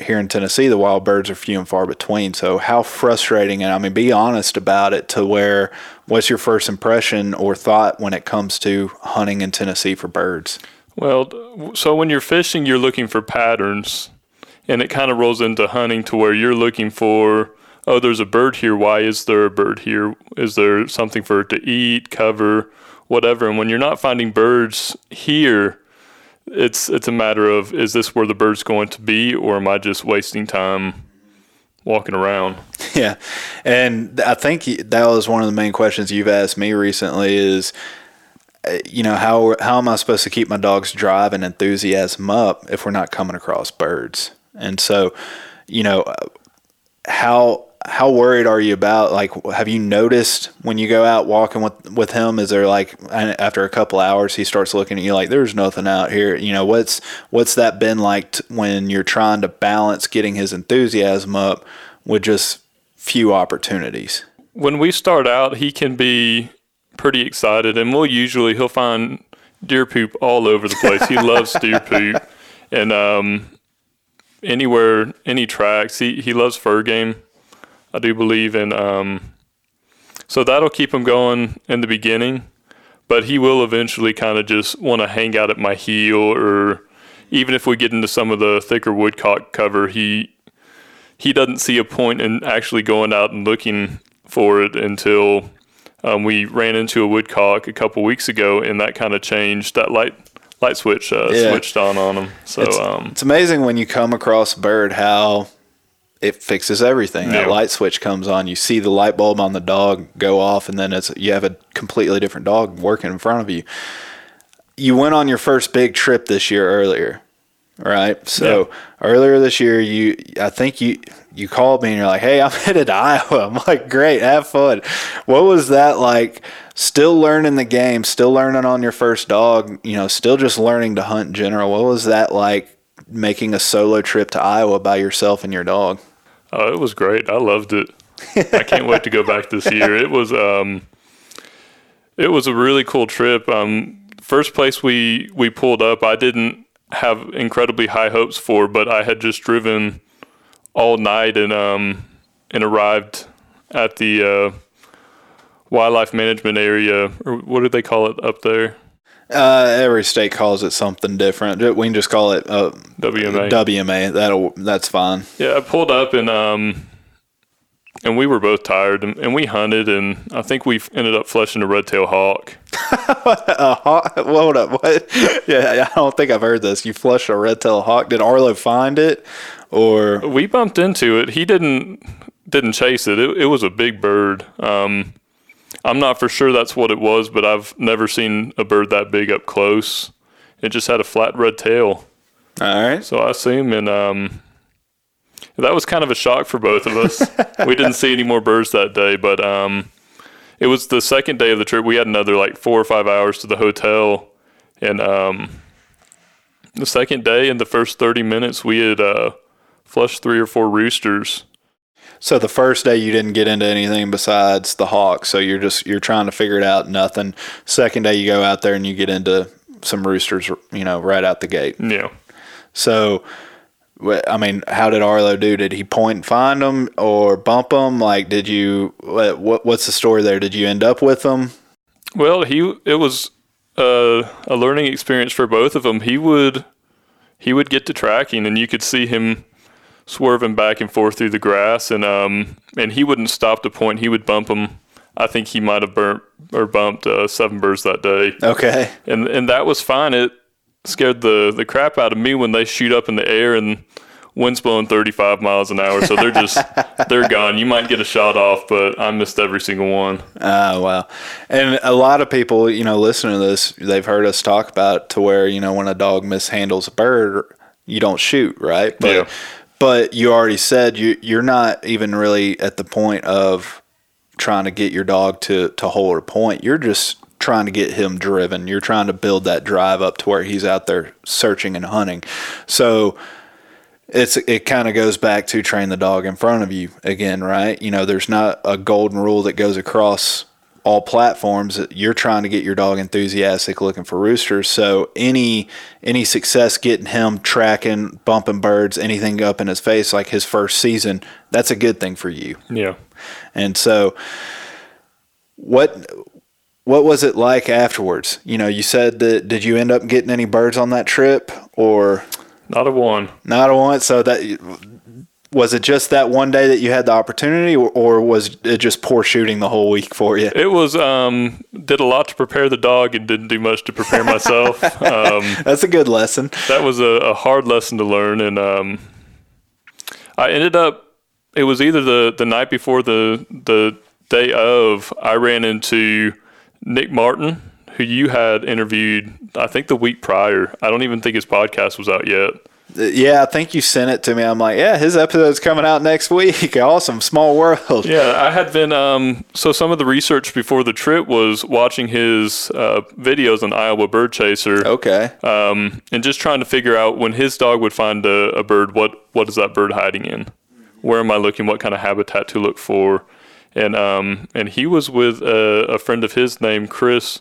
here 0.00 0.18
in 0.18 0.28
Tennessee, 0.28 0.68
the 0.68 0.78
wild 0.78 1.04
birds 1.04 1.30
are 1.30 1.34
few 1.34 1.58
and 1.58 1.68
far 1.68 1.86
between. 1.86 2.34
So, 2.34 2.58
how 2.58 2.82
frustrating, 2.82 3.62
and 3.62 3.72
I 3.72 3.78
mean, 3.78 3.92
be 3.92 4.10
honest 4.10 4.56
about 4.56 4.92
it 4.92 5.08
to 5.10 5.24
where 5.24 5.70
what's 6.06 6.28
your 6.28 6.38
first 6.38 6.68
impression 6.68 7.32
or 7.34 7.54
thought 7.54 8.00
when 8.00 8.12
it 8.12 8.24
comes 8.24 8.58
to 8.60 8.88
hunting 9.00 9.40
in 9.40 9.50
Tennessee 9.50 9.94
for 9.94 10.08
birds? 10.08 10.58
Well, 10.96 11.74
so 11.74 11.94
when 11.94 12.10
you're 12.10 12.20
fishing, 12.20 12.66
you're 12.66 12.78
looking 12.78 13.06
for 13.06 13.22
patterns, 13.22 14.10
and 14.66 14.82
it 14.82 14.90
kind 14.90 15.10
of 15.10 15.18
rolls 15.18 15.40
into 15.40 15.66
hunting 15.66 16.02
to 16.04 16.16
where 16.16 16.34
you're 16.34 16.54
looking 16.54 16.90
for, 16.90 17.50
oh, 17.86 18.00
there's 18.00 18.20
a 18.20 18.26
bird 18.26 18.56
here. 18.56 18.76
Why 18.76 19.00
is 19.00 19.24
there 19.24 19.44
a 19.44 19.50
bird 19.50 19.80
here? 19.80 20.14
Is 20.36 20.54
there 20.54 20.88
something 20.88 21.22
for 21.22 21.40
it 21.40 21.48
to 21.50 21.68
eat, 21.68 22.10
cover, 22.10 22.70
whatever? 23.06 23.48
And 23.48 23.58
when 23.58 23.68
you're 23.68 23.78
not 23.78 24.00
finding 24.00 24.30
birds 24.30 24.96
here, 25.10 25.80
it's 26.54 26.88
it's 26.88 27.08
a 27.08 27.12
matter 27.12 27.48
of 27.48 27.74
is 27.74 27.92
this 27.92 28.14
where 28.14 28.26
the 28.26 28.34
bird's 28.34 28.62
going 28.62 28.88
to 28.88 29.00
be, 29.00 29.34
or 29.34 29.56
am 29.56 29.68
I 29.68 29.78
just 29.78 30.04
wasting 30.04 30.46
time 30.46 31.04
walking 31.84 32.14
around? 32.14 32.56
Yeah, 32.94 33.16
and 33.64 34.20
I 34.20 34.34
think 34.34 34.64
that 34.64 35.06
was 35.06 35.28
one 35.28 35.42
of 35.42 35.46
the 35.46 35.52
main 35.52 35.72
questions 35.72 36.12
you've 36.12 36.28
asked 36.28 36.56
me 36.56 36.72
recently. 36.74 37.34
Is 37.34 37.72
uh, 38.68 38.78
you 38.88 39.02
know 39.02 39.16
how 39.16 39.56
how 39.60 39.78
am 39.78 39.88
I 39.88 39.96
supposed 39.96 40.22
to 40.24 40.30
keep 40.30 40.48
my 40.48 40.56
dog's 40.56 40.92
drive 40.92 41.32
and 41.32 41.42
enthusiasm 41.42 42.30
up 42.30 42.70
if 42.70 42.84
we're 42.84 42.92
not 42.92 43.10
coming 43.10 43.34
across 43.34 43.72
birds? 43.72 44.30
And 44.54 44.78
so, 44.78 45.12
you 45.66 45.82
know, 45.82 46.04
how 47.08 47.63
how 47.86 48.10
worried 48.10 48.46
are 48.46 48.60
you 48.60 48.72
about 48.72 49.12
like 49.12 49.30
have 49.52 49.68
you 49.68 49.78
noticed 49.78 50.46
when 50.62 50.78
you 50.78 50.88
go 50.88 51.04
out 51.04 51.26
walking 51.26 51.60
with 51.60 51.90
with 51.92 52.12
him 52.12 52.38
is 52.38 52.48
there 52.48 52.66
like 52.66 52.94
after 53.10 53.62
a 53.62 53.68
couple 53.68 54.00
hours 54.00 54.36
he 54.36 54.44
starts 54.44 54.72
looking 54.72 54.96
at 54.96 55.04
you 55.04 55.12
like 55.12 55.28
there's 55.28 55.54
nothing 55.54 55.86
out 55.86 56.10
here. 56.10 56.34
You 56.34 56.52
know 56.52 56.64
what's 56.64 57.00
what's 57.28 57.54
that 57.56 57.78
been 57.78 57.98
like 57.98 58.32
t- 58.32 58.44
when 58.48 58.88
you're 58.88 59.02
trying 59.02 59.42
to 59.42 59.48
balance 59.48 60.06
getting 60.06 60.34
his 60.34 60.52
enthusiasm 60.52 61.36
up 61.36 61.64
with 62.06 62.22
just 62.22 62.62
few 62.96 63.34
opportunities? 63.34 64.24
When 64.54 64.78
we 64.78 64.90
start 64.90 65.26
out 65.26 65.58
he 65.58 65.70
can 65.70 65.94
be 65.94 66.48
pretty 66.96 67.20
excited 67.20 67.76
and 67.76 67.92
we'll 67.92 68.06
usually 68.06 68.54
he'll 68.54 68.68
find 68.68 69.22
deer 69.62 69.84
poop 69.84 70.16
all 70.22 70.48
over 70.48 70.68
the 70.68 70.76
place. 70.76 71.06
He 71.06 71.16
loves 71.16 71.52
deer 71.60 71.80
poop 71.80 72.26
and 72.72 72.92
um 72.92 73.50
anywhere 74.42 75.12
any 75.26 75.46
tracks 75.46 75.98
he 75.98 76.22
he 76.22 76.32
loves 76.32 76.56
fur 76.56 76.82
game 76.82 77.16
I 77.94 78.00
do 78.00 78.12
believe 78.12 78.56
in. 78.56 78.72
Um, 78.72 79.34
so 80.26 80.42
that'll 80.42 80.68
keep 80.68 80.92
him 80.92 81.04
going 81.04 81.60
in 81.68 81.80
the 81.80 81.86
beginning, 81.86 82.44
but 83.06 83.24
he 83.24 83.38
will 83.38 83.62
eventually 83.62 84.12
kind 84.12 84.36
of 84.36 84.46
just 84.46 84.80
want 84.80 85.00
to 85.00 85.06
hang 85.06 85.36
out 85.36 85.48
at 85.48 85.58
my 85.58 85.76
heel, 85.76 86.18
or 86.18 86.82
even 87.30 87.54
if 87.54 87.66
we 87.66 87.76
get 87.76 87.92
into 87.92 88.08
some 88.08 88.32
of 88.32 88.40
the 88.40 88.60
thicker 88.60 88.92
woodcock 88.92 89.52
cover, 89.52 89.86
he 89.86 90.34
he 91.16 91.32
doesn't 91.32 91.58
see 91.58 91.78
a 91.78 91.84
point 91.84 92.20
in 92.20 92.42
actually 92.42 92.82
going 92.82 93.12
out 93.12 93.30
and 93.30 93.46
looking 93.46 94.00
for 94.26 94.60
it 94.60 94.74
until 94.74 95.48
um, 96.02 96.24
we 96.24 96.44
ran 96.46 96.74
into 96.74 97.04
a 97.04 97.06
woodcock 97.06 97.68
a 97.68 97.72
couple 97.72 98.02
weeks 98.02 98.28
ago, 98.28 98.60
and 98.60 98.80
that 98.80 98.96
kind 98.96 99.14
of 99.14 99.22
changed 99.22 99.76
that 99.76 99.92
light 99.92 100.14
light 100.60 100.76
switch 100.76 101.12
uh, 101.12 101.28
yeah. 101.30 101.50
switched 101.50 101.76
on 101.76 101.96
on 101.96 102.16
him. 102.16 102.30
So 102.44 102.62
it's, 102.62 102.78
um, 102.78 103.06
it's 103.12 103.22
amazing 103.22 103.60
when 103.60 103.76
you 103.76 103.86
come 103.86 104.12
across 104.12 104.56
a 104.56 104.60
bird 104.60 104.92
how 104.92 105.48
it 106.24 106.42
fixes 106.42 106.82
everything. 106.82 107.30
Yeah. 107.30 107.42
That 107.42 107.50
light 107.50 107.70
switch 107.70 108.00
comes 108.00 108.26
on. 108.26 108.46
You 108.46 108.56
see 108.56 108.80
the 108.80 108.90
light 108.90 109.16
bulb 109.16 109.40
on 109.40 109.52
the 109.52 109.60
dog 109.60 110.08
go 110.16 110.40
off, 110.40 110.68
and 110.68 110.78
then 110.78 110.92
it's 110.92 111.12
you 111.16 111.32
have 111.32 111.44
a 111.44 111.56
completely 111.74 112.18
different 112.18 112.46
dog 112.46 112.78
working 112.78 113.12
in 113.12 113.18
front 113.18 113.42
of 113.42 113.50
you. 113.50 113.62
You 114.76 114.96
went 114.96 115.14
on 115.14 115.28
your 115.28 115.38
first 115.38 115.72
big 115.72 115.94
trip 115.94 116.26
this 116.26 116.50
year 116.50 116.68
earlier, 116.68 117.20
right? 117.78 118.26
So 118.26 118.68
yeah. 118.68 118.74
earlier 119.02 119.38
this 119.38 119.60
year, 119.60 119.80
you 119.80 120.16
I 120.40 120.48
think 120.48 120.80
you 120.80 120.98
you 121.34 121.46
called 121.46 121.82
me 121.82 121.90
and 121.90 121.98
you're 121.98 122.06
like, 122.06 122.22
"Hey, 122.22 122.40
I'm 122.40 122.50
headed 122.66 122.86
to 122.86 122.94
Iowa." 122.94 123.46
I'm 123.46 123.60
like, 123.66 123.90
"Great, 123.90 124.22
have 124.22 124.46
fun." 124.46 124.80
What 125.26 125.44
was 125.44 125.68
that 125.68 125.98
like? 125.98 126.42
Still 126.74 127.20
learning 127.20 127.56
the 127.56 127.64
game, 127.64 128.02
still 128.02 128.32
learning 128.32 128.64
on 128.64 128.82
your 128.82 128.92
first 128.92 129.28
dog. 129.28 129.78
You 129.84 129.96
know, 129.96 130.08
still 130.08 130.38
just 130.38 130.58
learning 130.58 130.94
to 130.96 131.02
hunt 131.02 131.28
in 131.28 131.34
general. 131.34 131.70
What 131.70 131.84
was 131.84 132.04
that 132.04 132.32
like? 132.32 132.70
Making 133.06 133.52
a 133.52 133.58
solo 133.58 134.00
trip 134.00 134.30
to 134.30 134.42
Iowa 134.42 134.80
by 134.80 134.96
yourself 134.96 135.44
and 135.44 135.52
your 135.52 135.64
dog. 135.64 136.00
Oh, 136.56 136.72
it 136.72 136.78
was 136.78 136.94
great. 136.94 137.28
I 137.28 137.36
loved 137.36 137.72
it. 137.72 137.90
I 138.52 138.62
can't 138.62 138.86
wait 138.86 139.02
to 139.04 139.10
go 139.10 139.24
back 139.24 139.50
this 139.50 139.70
year. 139.70 139.96
It 139.96 140.08
was 140.08 140.32
um, 140.32 140.82
it 142.16 142.28
was 142.28 142.46
a 142.46 142.54
really 142.54 142.84
cool 142.84 143.08
trip. 143.08 143.48
Um, 143.48 144.06
first 144.20 144.54
place 144.54 144.82
we 144.82 145.28
we 145.34 145.50
pulled 145.50 145.82
up, 145.82 146.04
I 146.04 146.14
didn't 146.14 146.64
have 146.92 147.30
incredibly 147.34 147.88
high 147.88 148.10
hopes 148.10 148.36
for, 148.36 148.68
but 148.68 148.88
I 148.88 149.02
had 149.02 149.20
just 149.20 149.42
driven 149.42 150.00
all 150.74 150.96
night 150.96 151.36
and 151.36 151.52
um 151.52 152.04
and 152.52 152.62
arrived 152.62 153.26
at 153.72 153.96
the 153.96 154.22
uh, 154.22 154.52
wildlife 155.70 156.14
management 156.14 156.56
area, 156.56 157.10
or 157.26 157.38
what 157.38 157.60
do 157.60 157.68
they 157.68 157.82
call 157.82 158.06
it 158.06 158.22
up 158.24 158.42
there? 158.42 158.76
Uh, 159.30 159.76
every 159.80 160.04
state 160.04 160.32
calls 160.32 160.62
it 160.62 160.72
something 160.72 161.16
different. 161.16 161.60
We 161.76 161.86
can 161.86 161.94
just 161.94 162.10
call 162.10 162.32
it 162.32 162.48
uh, 162.48 162.72
WMA. 163.00 163.50
WMA. 163.50 164.12
That'll 164.12 164.50
that's 164.56 164.88
fine. 164.88 165.24
Yeah, 165.38 165.56
I 165.56 165.60
pulled 165.60 165.90
up 165.90 166.12
and 166.12 166.28
um, 166.28 166.86
and 168.04 168.18
we 168.18 168.26
were 168.26 168.38
both 168.38 168.62
tired, 168.62 169.02
and, 169.02 169.16
and 169.18 169.34
we 169.34 169.46
hunted, 169.46 169.88
and 169.88 170.28
I 170.32 170.42
think 170.42 170.66
we 170.66 170.80
ended 170.92 171.14
up 171.14 171.26
flushing 171.26 171.62
a 171.62 171.66
red 171.66 171.86
tail 171.86 172.06
hawk. 172.06 172.56
a 172.92 173.74
hawk? 173.74 174.18
Hold 174.18 174.56
up, 174.56 174.82
what? 174.82 175.08
Yeah, 175.48 175.88
I 175.90 175.94
don't 175.94 176.16
think 176.16 176.30
I've 176.30 176.42
heard 176.42 176.62
this. 176.62 176.84
You 176.84 176.92
flushed 176.92 177.28
a 177.30 177.36
red 177.36 177.60
tail 177.60 177.80
hawk. 177.82 178.10
Did 178.10 178.20
Arlo 178.20 178.54
find 178.54 178.98
it, 178.98 179.24
or 179.70 180.18
we 180.20 180.46
bumped 180.46 180.78
into 180.78 181.18
it? 181.18 181.30
He 181.30 181.44
didn't 181.44 182.02
didn't 182.48 182.72
chase 182.72 183.06
it. 183.06 183.18
It, 183.18 183.38
it 183.38 183.46
was 183.46 183.62
a 183.62 183.70
big 183.70 184.00
bird. 184.00 184.44
Um, 184.58 185.14
I'm 185.84 185.98
not 185.98 186.18
for 186.18 186.28
sure 186.28 186.50
that's 186.50 186.74
what 186.74 186.90
it 186.90 186.98
was, 186.98 187.28
but 187.28 187.44
I've 187.44 187.78
never 187.78 188.08
seen 188.08 188.52
a 188.56 188.64
bird 188.64 188.90
that 188.90 189.10
big 189.10 189.30
up 189.30 189.44
close. 189.44 190.12
It 190.62 190.70
just 190.70 190.86
had 190.86 191.00
a 191.00 191.04
flat 191.04 191.36
red 191.36 191.58
tail. 191.58 192.06
All 192.60 192.88
right. 192.88 193.04
So 193.04 193.18
I 193.18 193.30
assume, 193.30 193.72
and 193.72 193.88
um, 193.88 194.42
that 195.56 195.74
was 195.74 195.84
kind 195.84 196.02
of 196.02 196.10
a 196.10 196.14
shock 196.14 196.46
for 196.46 196.58
both 196.58 196.86
of 196.86 196.96
us. 196.96 197.20
we 197.66 197.74
didn't 197.74 197.94
see 197.94 198.12
any 198.12 198.22
more 198.22 198.40
birds 198.40 198.70
that 198.70 198.94
day, 198.94 199.16
but 199.16 199.44
um, 199.44 199.90
it 200.58 200.68
was 200.68 200.86
the 200.86 201.02
second 201.02 201.38
day 201.38 201.50
of 201.50 201.58
the 201.58 201.64
trip. 201.66 201.84
We 201.84 201.96
had 201.96 202.06
another 202.06 202.36
like 202.36 202.56
four 202.56 202.80
or 202.80 202.84
five 202.84 203.06
hours 203.06 203.38
to 203.38 203.46
the 203.46 203.56
hotel, 203.56 204.28
and 204.80 205.00
um, 205.02 205.60
the 206.74 206.86
second 206.86 207.24
day 207.24 207.50
in 207.50 207.58
the 207.58 207.66
first 207.66 207.98
30 207.98 208.22
minutes, 208.22 208.64
we 208.64 208.78
had 208.78 209.00
uh, 209.00 209.32
flushed 209.84 210.22
three 210.22 210.38
or 210.38 210.46
four 210.46 210.70
roosters 210.70 211.44
so 212.24 212.38
the 212.38 212.48
first 212.48 212.86
day 212.86 212.96
you 212.96 213.12
didn't 213.12 213.34
get 213.34 213.48
into 213.48 213.66
anything 213.66 214.10
besides 214.10 214.76
the 214.76 214.86
hawk, 214.86 215.26
so 215.26 215.36
you're 215.36 215.58
just 215.58 215.86
you're 215.86 216.00
trying 216.00 216.24
to 216.24 216.32
figure 216.32 216.56
it 216.56 216.64
out. 216.64 216.88
Nothing. 216.88 217.34
Second 217.66 218.04
day 218.04 218.14
you 218.14 218.24
go 218.24 218.42
out 218.42 218.62
there 218.62 218.72
and 218.72 218.86
you 218.86 218.94
get 218.94 219.10
into 219.10 219.50
some 219.82 220.06
roosters, 220.06 220.50
you 220.72 220.84
know, 220.86 221.00
right 221.00 221.22
out 221.22 221.42
the 221.42 221.46
gate. 221.46 221.76
Yeah. 221.78 222.08
So, 222.72 223.24
I 224.26 224.38
mean, 224.38 224.62
how 224.68 224.88
did 224.88 225.02
Arlo 225.02 225.36
do? 225.36 225.58
Did 225.58 225.72
he 225.72 225.84
point 225.84 226.16
and 226.16 226.24
find 226.24 226.62
them 226.62 226.88
or 226.96 227.36
bump 227.36 227.68
them? 227.68 228.00
Like, 228.00 228.30
did 228.30 228.48
you? 228.48 228.94
What 229.00 229.66
What's 229.66 229.84
the 229.84 229.92
story 229.92 230.22
there? 230.22 230.40
Did 230.40 230.54
you 230.54 230.66
end 230.66 230.82
up 230.82 231.02
with 231.02 231.24
them? 231.24 231.50
Well, 232.16 232.44
he 232.44 232.72
it 232.86 232.94
was 232.94 233.32
a, 233.76 234.26
a 234.46 234.56
learning 234.56 234.86
experience 234.86 235.34
for 235.34 235.46
both 235.46 235.76
of 235.76 235.82
them. 235.82 236.00
He 236.00 236.16
would 236.16 236.64
he 237.36 237.52
would 237.52 237.68
get 237.68 237.84
to 237.84 237.92
tracking, 237.92 238.46
and 238.46 238.56
you 238.56 238.66
could 238.66 238.82
see 238.82 239.06
him 239.06 239.44
swerving 240.06 240.54
back 240.54 240.80
and 240.80 240.90
forth 240.90 241.18
through 241.18 241.30
the 241.30 241.38
grass, 241.38 241.90
and 241.90 242.04
um, 242.04 242.56
and 242.76 242.92
he 242.92 243.04
wouldn't 243.04 243.30
stop 243.30 243.62
to 243.62 243.70
point. 243.70 244.00
He 244.00 244.08
would 244.08 244.26
bump 244.26 244.48
them. 244.48 244.78
I 245.16 245.26
think 245.26 245.48
he 245.48 245.60
might 245.60 245.82
have 245.82 245.94
burnt 245.94 246.22
or 246.52 246.66
bumped 246.66 247.06
uh, 247.06 247.28
seven 247.28 247.60
birds 247.60 247.82
that 247.84 248.02
day. 248.02 248.34
Okay, 248.42 248.90
and 249.06 249.26
and 249.28 249.48
that 249.48 249.66
was 249.66 249.80
fine. 249.80 250.14
It 250.14 250.32
scared 250.84 251.20
the 251.20 251.52
the 251.54 251.64
crap 251.64 251.98
out 251.98 252.12
of 252.12 252.18
me 252.18 252.34
when 252.34 252.52
they 252.52 252.64
shoot 252.64 252.92
up 252.92 253.08
in 253.08 253.16
the 253.16 253.26
air 253.28 253.54
and 253.54 253.82
wind's 254.36 254.60
blowing 254.60 254.86
35 254.86 255.40
miles 255.40 255.70
an 255.70 255.78
hour 255.78 256.04
so 256.04 256.16
they're 256.16 256.32
just 256.32 256.58
they're 257.08 257.28
gone 257.28 257.56
you 257.56 257.64
might 257.64 257.88
get 257.88 258.00
a 258.00 258.04
shot 258.04 258.36
off 258.36 258.64
but 258.68 258.98
i 258.98 259.10
missed 259.10 259.38
every 259.38 259.60
single 259.60 259.88
one 259.88 260.20
oh 260.40 260.80
wow 260.80 261.06
and 261.48 261.78
a 261.82 261.92
lot 261.92 262.20
of 262.20 262.28
people 262.28 262.68
you 262.68 262.84
know 262.84 262.98
listening 262.98 263.34
to 263.34 263.38
this 263.38 263.72
they've 263.72 264.04
heard 264.04 264.26
us 264.26 264.42
talk 264.42 264.68
about 264.68 265.08
to 265.08 265.20
where 265.20 265.46
you 265.46 265.60
know 265.60 265.72
when 265.72 265.86
a 265.86 265.94
dog 265.94 266.24
mishandles 266.24 266.88
a 266.88 266.90
bird 266.90 267.44
you 267.86 268.00
don't 268.00 268.18
shoot 268.18 268.56
right 268.60 268.98
but 268.98 269.08
yeah 269.08 269.28
but 269.84 270.14
you 270.14 270.32
already 270.32 270.56
said 270.56 270.96
you 270.96 271.14
you're 271.20 271.42
not 271.42 271.84
even 271.84 272.14
really 272.14 272.58
at 272.58 272.78
the 272.78 272.84
point 272.84 273.22
of 273.26 273.82
trying 274.38 274.64
to 274.64 274.70
get 274.70 274.92
your 274.92 275.04
dog 275.04 275.42
to 275.42 275.68
to 275.76 275.90
hold 275.90 276.16
a 276.16 276.22
point. 276.22 276.64
You're 276.64 276.78
just 276.78 277.18
trying 277.38 277.66
to 277.66 277.70
get 277.70 277.92
him 277.92 278.18
driven. 278.18 278.66
You're 278.66 278.80
trying 278.80 279.08
to 279.08 279.12
build 279.12 279.44
that 279.44 279.62
drive 279.62 280.00
up 280.00 280.16
to 280.16 280.30
where 280.30 280.42
he's 280.42 280.64
out 280.64 280.86
there 280.86 281.14
searching 281.26 281.76
and 281.76 281.84
hunting. 281.84 282.22
So 282.66 283.18
it's 284.08 284.38
it 284.38 284.64
kind 284.64 284.88
of 284.88 284.94
goes 284.94 285.18
back 285.18 285.46
to 285.48 285.62
train 285.62 285.90
the 285.90 285.98
dog 285.98 286.24
in 286.24 286.36
front 286.36 286.62
of 286.62 286.72
you 286.72 286.88
again, 287.02 287.44
right? 287.44 287.80
You 287.82 287.90
know, 287.90 288.06
there's 288.06 288.30
not 288.30 288.62
a 288.64 288.78
golden 288.78 289.18
rule 289.18 289.42
that 289.42 289.52
goes 289.52 289.76
across 289.76 290.46
all 290.84 291.00
platforms 291.00 291.80
you're 291.90 292.14
trying 292.14 292.42
to 292.42 292.48
get 292.48 292.62
your 292.62 292.74
dog 292.74 292.98
enthusiastic 292.98 293.80
looking 293.80 294.04
for 294.04 294.18
roosters. 294.18 294.68
So 294.68 295.10
any 295.16 295.68
any 296.02 296.24
success 296.24 296.76
getting 296.76 297.06
him 297.06 297.38
tracking 297.38 298.20
bumping 298.26 298.60
birds 298.60 298.98
anything 298.98 299.42
up 299.42 299.60
in 299.60 299.66
his 299.66 299.80
face 299.80 300.12
like 300.12 300.28
his 300.28 300.44
first 300.44 300.78
season 300.78 301.22
that's 301.50 301.70
a 301.70 301.76
good 301.76 301.98
thing 301.98 302.14
for 302.14 302.28
you. 302.28 302.56
Yeah. 302.70 302.96
And 303.54 303.76
so 303.76 304.14
what 305.56 306.06
what 306.84 307.04
was 307.04 307.22
it 307.22 307.34
like 307.34 307.70
afterwards? 307.70 308.38
You 308.44 308.58
know 308.58 308.68
you 308.68 308.82
said 308.82 309.18
that 309.20 309.48
did 309.48 309.64
you 309.64 309.78
end 309.78 309.90
up 309.90 310.06
getting 310.06 310.30
any 310.30 310.44
birds 310.44 310.76
on 310.76 310.90
that 310.90 311.06
trip 311.06 311.50
or? 311.72 312.24
Not 312.68 312.86
a 312.86 312.90
one. 312.90 313.30
Not 313.44 313.70
a 313.70 313.74
one? 313.74 314.00
So 314.00 314.22
that 314.22 314.40
was 315.54 315.72
it 315.72 315.82
just 315.82 316.10
that 316.10 316.28
one 316.28 316.50
day 316.50 316.66
that 316.66 316.80
you 316.80 316.90
had 316.90 317.06
the 317.06 317.12
opportunity, 317.12 317.76
or, 317.76 317.88
or, 317.90 318.20
was 318.20 318.56
it 318.64 318.78
just 318.78 319.00
poor 319.00 319.22
shooting 319.22 319.60
the 319.60 319.68
whole 319.68 319.88
week 319.88 320.14
for 320.14 320.36
you? 320.36 320.50
It 320.54 320.66
was. 320.66 320.96
Um, 320.96 321.62
did 321.84 322.00
a 322.00 322.04
lot 322.04 322.28
to 322.28 322.34
prepare 322.34 322.68
the 322.68 322.76
dog 322.76 323.14
and 323.14 323.26
didn't 323.26 323.48
do 323.48 323.60
much 323.60 323.84
to 323.84 323.92
prepare 323.92 324.24
myself. 324.24 324.82
um, 325.02 325.44
That's 325.64 325.84
a 325.84 325.88
good 325.88 326.08
lesson. 326.08 326.50
That 326.68 326.82
was 326.82 326.98
a, 326.98 327.04
a 327.04 327.34
hard 327.34 327.66
lesson 327.66 327.98
to 327.98 328.04
learn, 328.04 328.40
and 328.40 328.58
um, 328.58 328.98
I 330.36 330.50
ended 330.50 330.76
up. 330.76 331.02
It 331.56 331.64
was 331.64 331.80
either 331.80 332.02
the 332.02 332.34
the 332.36 332.44
night 332.44 332.68
before 332.68 333.02
the 333.02 333.46
the 333.48 333.96
day 334.28 334.52
of. 334.52 335.12
I 335.22 335.34
ran 335.34 335.64
into 335.64 336.32
Nick 336.84 337.12
Martin, 337.12 337.62
who 337.96 338.02
you 338.02 338.28
had 338.28 338.64
interviewed. 338.64 339.32
I 339.54 339.68
think 339.68 339.86
the 339.86 339.96
week 339.96 340.20
prior. 340.20 340.74
I 340.82 340.90
don't 340.90 341.02
even 341.02 341.20
think 341.20 341.36
his 341.36 341.46
podcast 341.46 341.96
was 341.96 342.08
out 342.08 342.26
yet. 342.26 342.54
Yeah, 342.94 343.42
I 343.42 343.46
think 343.46 343.74
you 343.74 343.80
sent 343.80 344.10
it 344.10 344.22
to 344.24 344.34
me. 344.34 344.42
I'm 344.42 344.58
like, 344.58 344.78
yeah, 344.78 344.96
his 344.96 345.16
episode's 345.16 345.58
coming 345.58 345.84
out 345.84 346.02
next 346.02 346.30
week. 346.30 346.76
awesome, 346.76 347.20
small 347.20 347.56
world. 347.56 348.06
Yeah, 348.06 348.34
I 348.36 348.50
had 348.50 348.72
been. 348.72 348.92
Um, 348.92 349.44
so 349.54 349.72
some 349.72 349.90
of 349.90 349.98
the 349.98 350.06
research 350.06 350.54
before 350.54 350.84
the 350.84 350.92
trip 350.92 351.26
was 351.26 351.64
watching 351.64 352.08
his 352.08 352.70
uh, 352.72 353.00
videos 353.18 353.62
on 353.62 353.72
Iowa 353.72 354.06
Bird 354.06 354.32
Chaser. 354.32 354.86
Okay. 354.86 355.32
Um, 355.42 356.02
and 356.12 356.22
just 356.22 356.40
trying 356.40 356.60
to 356.60 356.64
figure 356.64 356.96
out 356.96 357.18
when 357.18 357.32
his 357.32 357.56
dog 357.56 357.80
would 357.80 357.92
find 357.92 358.24
a, 358.24 358.50
a 358.50 358.62
bird, 358.62 358.94
what 358.94 359.28
what 359.32 359.48
is 359.48 359.56
that 359.56 359.74
bird 359.74 359.92
hiding 359.92 360.24
in? 360.24 360.46
Where 361.02 361.20
am 361.20 361.30
I 361.30 361.36
looking? 361.36 361.66
What 361.66 361.80
kind 361.80 361.94
of 361.94 362.00
habitat 362.00 362.48
to 362.48 362.58
look 362.58 362.78
for? 362.78 363.24
And 363.74 363.96
um, 363.96 364.48
and 364.54 364.68
he 364.68 364.86
was 364.86 365.10
with 365.10 365.42
a, 365.42 365.86
a 365.88 365.98
friend 365.98 366.22
of 366.22 366.34
his 366.34 366.60
named 366.60 366.90
Chris 366.90 367.40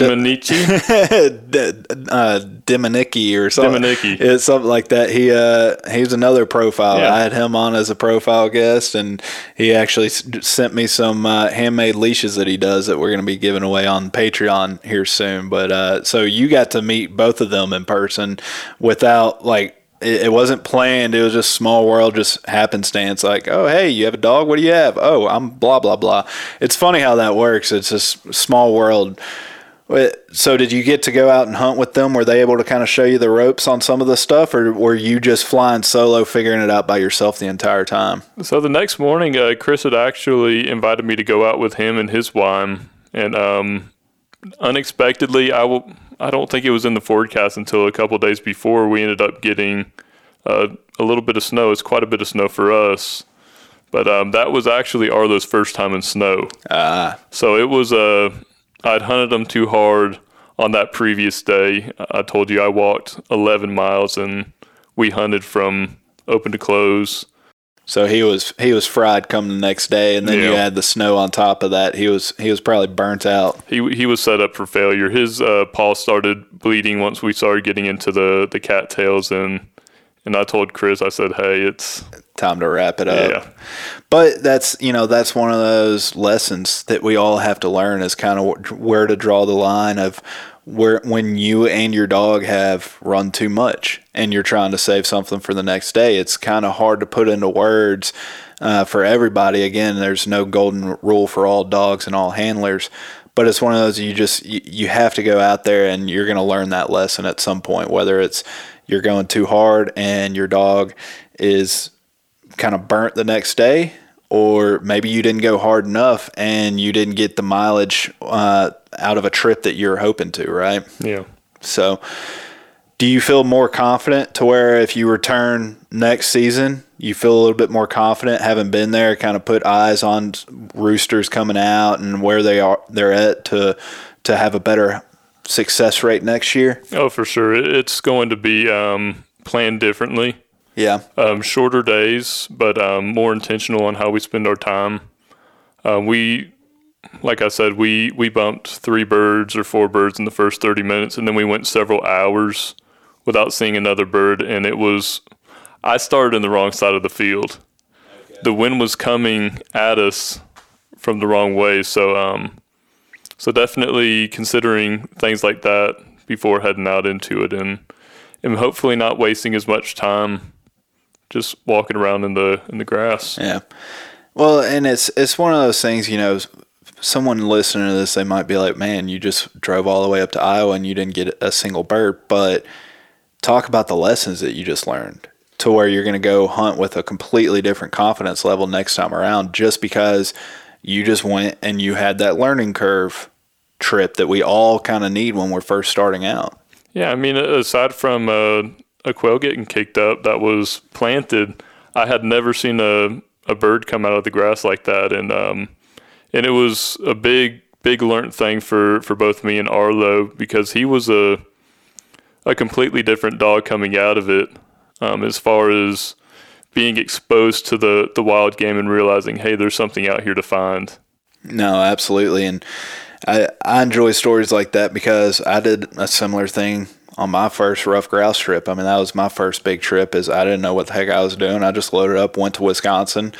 Dominici. 0.00 0.52
uh, 2.10 2.40
Dominici 2.66 3.38
or 3.38 3.50
something. 3.50 3.82
Dominici. 3.82 4.20
It's 4.20 4.44
something 4.44 4.68
like 4.68 4.88
that. 4.88 5.10
He 5.10 5.30
uh, 5.30 5.76
he's 5.90 6.12
another 6.12 6.46
profile. 6.46 6.98
Yeah. 6.98 7.14
I 7.14 7.20
had 7.20 7.32
him 7.32 7.54
on 7.56 7.74
as 7.74 7.90
a 7.90 7.94
profile 7.94 8.48
guest, 8.48 8.94
and 8.94 9.22
he 9.56 9.72
actually 9.74 10.06
s- 10.06 10.24
sent 10.46 10.74
me 10.74 10.86
some 10.86 11.26
uh, 11.26 11.48
handmade 11.50 11.94
leashes 11.94 12.36
that 12.36 12.46
he 12.46 12.56
does 12.56 12.86
that 12.86 12.98
we're 12.98 13.10
going 13.10 13.20
to 13.20 13.26
be 13.26 13.36
giving 13.36 13.62
away 13.62 13.86
on 13.86 14.10
Patreon 14.10 14.82
here 14.84 15.04
soon. 15.04 15.48
But 15.48 15.72
uh, 15.72 16.04
so 16.04 16.22
you 16.22 16.48
got 16.48 16.70
to 16.72 16.82
meet 16.82 17.16
both 17.16 17.40
of 17.40 17.50
them 17.50 17.72
in 17.72 17.84
person 17.84 18.38
without 18.80 19.44
like. 19.44 19.76
It 20.04 20.32
wasn't 20.32 20.64
planned. 20.64 21.14
It 21.14 21.22
was 21.22 21.32
just 21.32 21.52
small 21.52 21.86
world, 21.86 22.16
just 22.16 22.44
happenstance. 22.48 23.22
Like, 23.22 23.46
oh, 23.46 23.68
hey, 23.68 23.88
you 23.88 24.04
have 24.06 24.14
a 24.14 24.16
dog. 24.16 24.48
What 24.48 24.56
do 24.56 24.62
you 24.62 24.72
have? 24.72 24.98
Oh, 25.00 25.28
I'm 25.28 25.48
blah 25.50 25.78
blah 25.78 25.94
blah. 25.94 26.26
It's 26.60 26.74
funny 26.74 26.98
how 26.98 27.14
that 27.14 27.36
works. 27.36 27.70
It's 27.70 27.90
just 27.90 28.34
small 28.34 28.74
world. 28.74 29.20
So 30.32 30.56
did 30.56 30.72
you 30.72 30.82
get 30.82 31.02
to 31.02 31.12
go 31.12 31.28
out 31.28 31.46
and 31.46 31.56
hunt 31.56 31.78
with 31.78 31.92
them? 31.92 32.14
Were 32.14 32.24
they 32.24 32.40
able 32.40 32.56
to 32.56 32.64
kind 32.64 32.82
of 32.82 32.88
show 32.88 33.04
you 33.04 33.18
the 33.18 33.28
ropes 33.28 33.68
on 33.68 33.80
some 33.82 34.00
of 34.00 34.06
the 34.06 34.16
stuff, 34.16 34.54
or 34.54 34.72
were 34.72 34.94
you 34.94 35.20
just 35.20 35.44
flying 35.44 35.82
solo, 35.82 36.24
figuring 36.24 36.60
it 36.62 36.70
out 36.70 36.86
by 36.88 36.96
yourself 36.96 37.38
the 37.38 37.46
entire 37.46 37.84
time? 37.84 38.22
So 38.40 38.58
the 38.60 38.70
next 38.70 38.98
morning, 38.98 39.36
uh, 39.36 39.54
Chris 39.58 39.82
had 39.82 39.92
actually 39.94 40.68
invited 40.68 41.04
me 41.04 41.14
to 41.16 41.24
go 41.24 41.48
out 41.48 41.58
with 41.58 41.74
him 41.74 41.98
and 41.98 42.08
his 42.08 42.32
wife, 42.34 42.80
and 43.12 43.34
um, 43.36 43.92
unexpectedly, 44.60 45.52
I 45.52 45.64
will. 45.64 45.90
I 46.20 46.30
don't 46.30 46.48
think 46.48 46.64
it 46.64 46.70
was 46.70 46.84
in 46.84 46.94
the 46.94 47.00
forecast 47.00 47.56
until 47.56 47.86
a 47.86 47.92
couple 47.92 48.16
days 48.18 48.38
before 48.38 48.88
we 48.88 49.02
ended 49.02 49.20
up 49.20 49.42
getting 49.42 49.90
uh, 50.46 50.68
a 50.98 51.02
little 51.02 51.22
bit 51.22 51.36
of 51.36 51.42
snow. 51.42 51.72
It's 51.72 51.82
quite 51.82 52.04
a 52.04 52.06
bit 52.06 52.20
of 52.22 52.28
snow 52.28 52.48
for 52.48 52.72
us, 52.72 53.24
but 53.90 54.06
um, 54.06 54.30
that 54.30 54.52
was 54.52 54.66
actually 54.68 55.10
Arlo's 55.10 55.44
first 55.44 55.74
time 55.74 55.94
in 55.94 56.00
snow. 56.02 56.48
Ah, 56.70 57.18
So 57.30 57.56
it 57.56 57.68
was 57.68 57.92
Uh, 57.92 58.30
I'd 58.84 59.02
hunted 59.02 59.30
them 59.30 59.46
too 59.46 59.66
hard 59.66 60.18
on 60.58 60.72
that 60.72 60.92
previous 60.92 61.42
day. 61.42 61.90
I 62.10 62.22
told 62.22 62.50
you 62.50 62.60
I 62.62 62.68
walked 62.68 63.20
11 63.30 63.74
miles 63.74 64.16
and 64.16 64.52
we 64.96 65.10
hunted 65.10 65.44
from 65.44 65.96
open 66.28 66.52
to 66.52 66.58
close. 66.58 67.24
so 67.84 68.06
he 68.06 68.22
was 68.22 68.54
he 68.60 68.72
was 68.72 68.86
fried 68.86 69.28
come 69.28 69.48
the 69.48 69.54
next 69.56 69.88
day, 69.90 70.16
and 70.16 70.28
then 70.28 70.38
you 70.38 70.52
Yeah. 70.52 70.66
add 70.66 70.74
the 70.76 70.82
snow 70.82 71.16
on 71.16 71.30
top 71.30 71.62
of 71.64 71.72
that. 71.72 71.94
He 71.96 72.06
was 72.08 72.32
he 72.38 72.48
was 72.50 72.60
probably 72.60 72.86
burnt 72.86 73.26
out. 73.26 73.58
He 73.66 73.76
he 73.94 74.06
was 74.06 74.22
set 74.22 74.40
up 74.40 74.54
for 74.54 74.66
failure. 74.66 75.10
His 75.10 75.40
uh, 75.40 75.64
paw 75.72 75.94
started 75.94 76.44
bleeding 76.52 77.00
once 77.00 77.22
we 77.22 77.32
started 77.32 77.64
getting 77.64 77.86
into 77.86 78.12
the 78.12 78.46
the 78.50 78.60
cattails, 78.60 79.32
and 79.32 79.66
and 80.24 80.36
I 80.36 80.44
told 80.44 80.72
Chris, 80.74 81.02
I 81.02 81.08
said, 81.08 81.32
"Hey, 81.32 81.62
it's 81.62 82.04
Time 82.42 82.58
to 82.58 82.68
wrap 82.68 82.98
it 82.98 83.06
up. 83.06 83.30
yeah, 83.30 83.50
But 84.10 84.42
that's 84.42 84.76
you 84.80 84.92
know 84.92 85.06
that's 85.06 85.32
one 85.32 85.52
of 85.52 85.58
those 85.58 86.16
lessons 86.16 86.82
that 86.84 87.00
we 87.00 87.14
all 87.14 87.38
have 87.38 87.60
to 87.60 87.68
learn 87.68 88.02
is 88.02 88.16
kind 88.16 88.40
of 88.40 88.72
where 88.72 89.06
to 89.06 89.14
draw 89.14 89.46
the 89.46 89.52
line 89.52 90.00
of 90.00 90.20
where 90.64 91.00
when 91.04 91.36
you 91.36 91.68
and 91.68 91.94
your 91.94 92.08
dog 92.08 92.42
have 92.42 92.98
run 93.00 93.30
too 93.30 93.48
much 93.48 94.00
and 94.12 94.32
you're 94.32 94.42
trying 94.42 94.72
to 94.72 94.78
save 94.78 95.06
something 95.06 95.38
for 95.38 95.54
the 95.54 95.62
next 95.62 95.92
day. 95.92 96.16
It's 96.16 96.36
kind 96.36 96.64
of 96.64 96.74
hard 96.74 96.98
to 96.98 97.06
put 97.06 97.28
into 97.28 97.48
words 97.48 98.12
uh, 98.60 98.86
for 98.86 99.04
everybody. 99.04 99.62
Again, 99.62 99.94
there's 99.94 100.26
no 100.26 100.44
golden 100.44 100.96
rule 101.00 101.28
for 101.28 101.46
all 101.46 101.62
dogs 101.62 102.08
and 102.08 102.16
all 102.16 102.30
handlers. 102.32 102.90
But 103.36 103.46
it's 103.46 103.62
one 103.62 103.72
of 103.72 103.78
those 103.78 104.00
you 104.00 104.14
just 104.14 104.44
you, 104.44 104.60
you 104.64 104.88
have 104.88 105.14
to 105.14 105.22
go 105.22 105.38
out 105.38 105.62
there 105.62 105.88
and 105.88 106.10
you're 106.10 106.26
going 106.26 106.36
to 106.38 106.42
learn 106.42 106.70
that 106.70 106.90
lesson 106.90 107.24
at 107.24 107.38
some 107.38 107.62
point. 107.62 107.88
Whether 107.88 108.20
it's 108.20 108.42
you're 108.88 109.00
going 109.00 109.28
too 109.28 109.46
hard 109.46 109.92
and 109.96 110.34
your 110.34 110.48
dog 110.48 110.92
is 111.38 111.90
kind 112.56 112.74
of 112.74 112.88
burnt 112.88 113.14
the 113.14 113.24
next 113.24 113.56
day, 113.56 113.92
or 114.28 114.80
maybe 114.80 115.08
you 115.08 115.22
didn't 115.22 115.42
go 115.42 115.58
hard 115.58 115.86
enough 115.86 116.30
and 116.34 116.80
you 116.80 116.92
didn't 116.92 117.14
get 117.14 117.36
the 117.36 117.42
mileage 117.42 118.12
uh, 118.22 118.70
out 118.98 119.18
of 119.18 119.24
a 119.24 119.30
trip 119.30 119.62
that 119.62 119.74
you're 119.74 119.98
hoping 119.98 120.32
to, 120.32 120.50
right? 120.50 120.84
yeah." 121.00 121.24
So, 121.60 122.00
do 122.98 123.06
you 123.06 123.20
feel 123.20 123.44
more 123.44 123.68
confident 123.68 124.34
to 124.34 124.44
where 124.44 124.80
if 124.80 124.96
you 124.96 125.08
return 125.08 125.76
next 125.90 126.28
season, 126.28 126.84
you 126.98 127.14
feel 127.14 127.32
a 127.32 127.40
little 127.40 127.56
bit 127.56 127.70
more 127.70 127.86
confident 127.86 128.40
having 128.42 128.70
been 128.70 128.90
there, 128.90 129.16
kind 129.16 129.36
of 129.36 129.44
put 129.44 129.64
eyes 129.66 130.02
on 130.02 130.32
roosters 130.74 131.28
coming 131.28 131.56
out 131.56 132.00
and 132.00 132.22
where 132.22 132.42
they 132.42 132.60
are 132.60 132.80
they're 132.88 133.12
at 133.12 133.44
to 133.46 133.76
to 134.24 134.36
have 134.36 134.54
a 134.54 134.60
better 134.60 135.02
success 135.44 136.02
rate 136.02 136.22
next 136.22 136.54
year? 136.54 136.82
Oh, 136.92 137.08
for 137.08 137.24
sure, 137.24 137.54
it's 137.54 138.00
going 138.00 138.30
to 138.30 138.36
be 138.36 138.70
um, 138.70 139.24
planned 139.44 139.80
differently. 139.80 140.36
Yeah. 140.74 141.02
um, 141.16 141.42
shorter 141.42 141.82
days, 141.82 142.48
but 142.50 142.80
um, 142.80 143.08
more 143.08 143.32
intentional 143.32 143.84
on 143.84 143.96
how 143.96 144.10
we 144.10 144.20
spend 144.20 144.46
our 144.46 144.56
time. 144.56 145.00
Uh, 145.84 146.00
we, 146.00 146.52
like 147.22 147.42
I 147.42 147.48
said, 147.48 147.74
we 147.74 148.10
we 148.12 148.28
bumped 148.28 148.68
three 148.68 149.04
birds 149.04 149.54
or 149.56 149.64
four 149.64 149.88
birds 149.88 150.18
in 150.18 150.24
the 150.24 150.30
first 150.30 150.60
thirty 150.60 150.82
minutes, 150.82 151.18
and 151.18 151.26
then 151.26 151.34
we 151.34 151.44
went 151.44 151.66
several 151.66 152.00
hours 152.02 152.74
without 153.24 153.52
seeing 153.52 153.76
another 153.76 154.06
bird, 154.06 154.40
and 154.42 154.66
it 154.66 154.78
was. 154.78 155.20
I 155.84 155.96
started 155.96 156.36
in 156.36 156.42
the 156.42 156.50
wrong 156.50 156.70
side 156.70 156.94
of 156.94 157.02
the 157.02 157.08
field. 157.08 157.58
The 158.44 158.54
wind 158.54 158.78
was 158.78 158.94
coming 158.94 159.58
at 159.74 159.98
us 159.98 160.40
from 160.96 161.18
the 161.18 161.26
wrong 161.26 161.54
way, 161.56 161.82
so 161.82 162.16
um, 162.16 162.56
so 163.36 163.50
definitely 163.50 164.28
considering 164.28 165.08
things 165.18 165.42
like 165.42 165.62
that 165.62 165.96
before 166.26 166.60
heading 166.60 166.86
out 166.86 167.04
into 167.04 167.42
it, 167.42 167.52
and 167.52 167.80
and 168.44 168.56
hopefully 168.56 168.96
not 168.96 169.18
wasting 169.18 169.54
as 169.54 169.66
much 169.66 169.94
time 169.96 170.51
just 171.32 171.56
walking 171.66 171.96
around 171.96 172.24
in 172.24 172.34
the 172.34 172.60
in 172.68 172.78
the 172.78 172.84
grass. 172.84 173.38
Yeah. 173.38 173.60
Well, 174.34 174.60
and 174.60 174.86
it's 174.86 175.10
it's 175.16 175.38
one 175.38 175.52
of 175.52 175.60
those 175.60 175.80
things, 175.80 176.08
you 176.08 176.18
know, 176.18 176.38
someone 177.00 177.48
listening 177.48 177.88
to 177.88 177.94
this, 177.94 178.14
they 178.14 178.24
might 178.24 178.46
be 178.46 178.56
like, 178.56 178.76
"Man, 178.76 179.08
you 179.08 179.18
just 179.18 179.60
drove 179.60 179.86
all 179.86 180.02
the 180.02 180.08
way 180.08 180.20
up 180.20 180.30
to 180.32 180.42
Iowa 180.42 180.74
and 180.74 180.86
you 180.86 180.94
didn't 180.94 181.14
get 181.14 181.36
a 181.40 181.50
single 181.50 181.82
bird." 181.82 182.20
But 182.28 182.64
talk 183.40 183.66
about 183.66 183.88
the 183.88 183.96
lessons 183.96 184.40
that 184.40 184.52
you 184.52 184.64
just 184.64 184.86
learned 184.86 185.28
to 185.58 185.70
where 185.70 185.88
you're 185.88 186.04
going 186.04 186.12
to 186.12 186.18
go 186.18 186.46
hunt 186.46 186.78
with 186.78 186.96
a 186.96 187.02
completely 187.02 187.62
different 187.62 187.92
confidence 187.92 188.44
level 188.44 188.66
next 188.66 188.94
time 188.94 189.14
around 189.14 189.52
just 189.52 189.80
because 189.80 190.34
you 190.82 191.04
just 191.04 191.24
went 191.24 191.56
and 191.62 191.80
you 191.80 191.94
had 191.94 192.18
that 192.18 192.36
learning 192.36 192.72
curve 192.72 193.30
trip 193.78 194.16
that 194.16 194.26
we 194.26 194.42
all 194.42 194.78
kind 194.78 195.04
of 195.04 195.12
need 195.12 195.34
when 195.34 195.50
we're 195.50 195.60
first 195.60 195.90
starting 195.90 196.24
out. 196.24 196.58
Yeah, 196.94 197.10
I 197.10 197.14
mean, 197.14 197.36
aside 197.36 197.94
from 197.94 198.28
uh, 198.28 198.62
a 199.04 199.12
quail 199.12 199.38
getting 199.38 199.66
kicked 199.66 199.98
up 199.98 200.22
that 200.22 200.40
was 200.40 200.80
planted, 200.92 201.62
I 201.94 202.06
had 202.06 202.24
never 202.24 202.54
seen 202.54 202.80
a, 202.80 203.20
a 203.46 203.54
bird 203.54 203.86
come 203.86 204.04
out 204.04 204.12
of 204.12 204.24
the 204.24 204.30
grass 204.30 204.64
like 204.64 204.84
that, 204.84 205.12
and 205.12 205.32
um, 205.32 205.68
and 206.32 206.46
it 206.46 206.50
was 206.50 206.96
a 207.04 207.14
big 207.14 207.62
big 207.82 208.02
learned 208.02 208.34
thing 208.34 208.60
for 208.60 209.02
for 209.02 209.14
both 209.14 209.44
me 209.44 209.58
and 209.58 209.68
Arlo 209.68 210.26
because 210.26 210.72
he 210.72 210.84
was 210.84 211.08
a 211.08 211.38
a 212.44 212.54
completely 212.54 213.02
different 213.02 213.38
dog 213.38 213.64
coming 213.64 213.96
out 213.96 214.18
of 214.18 214.28
it, 214.28 214.48
um, 215.00 215.22
as 215.22 215.38
far 215.38 215.70
as 215.70 216.14
being 216.74 216.96
exposed 216.96 217.66
to 217.66 217.76
the 217.76 218.10
the 218.14 218.22
wild 218.22 218.56
game 218.56 218.78
and 218.78 218.88
realizing, 218.88 219.36
hey, 219.36 219.56
there's 219.56 219.74
something 219.74 220.08
out 220.08 220.22
here 220.22 220.34
to 220.34 220.42
find. 220.42 220.98
No, 221.44 221.82
absolutely, 221.82 222.46
and 222.46 222.64
I 223.26 223.48
I 223.64 223.82
enjoy 223.82 224.12
stories 224.12 224.52
like 224.52 224.72
that 224.72 224.94
because 224.94 225.40
I 225.42 225.60
did 225.60 225.96
a 225.98 226.08
similar 226.08 226.46
thing 226.46 226.88
on 227.16 227.30
my 227.30 227.48
first 227.48 227.86
rough 227.86 228.08
grouse 228.08 228.38
trip. 228.38 228.68
I 228.68 228.74
mean, 228.74 228.84
that 228.84 228.98
was 228.98 229.14
my 229.14 229.28
first 229.28 229.64
big 229.64 229.80
trip. 229.80 230.14
Is 230.14 230.28
I 230.28 230.44
didn't 230.44 230.62
know 230.62 230.74
what 230.74 230.88
the 230.88 230.92
heck 230.94 231.08
I 231.08 231.22
was 231.22 231.36
doing. 231.36 231.62
I 231.62 231.72
just 231.72 231.92
loaded 231.92 232.16
up, 232.16 232.36
went 232.36 232.54
to 232.56 232.62
Wisconsin, 232.62 233.32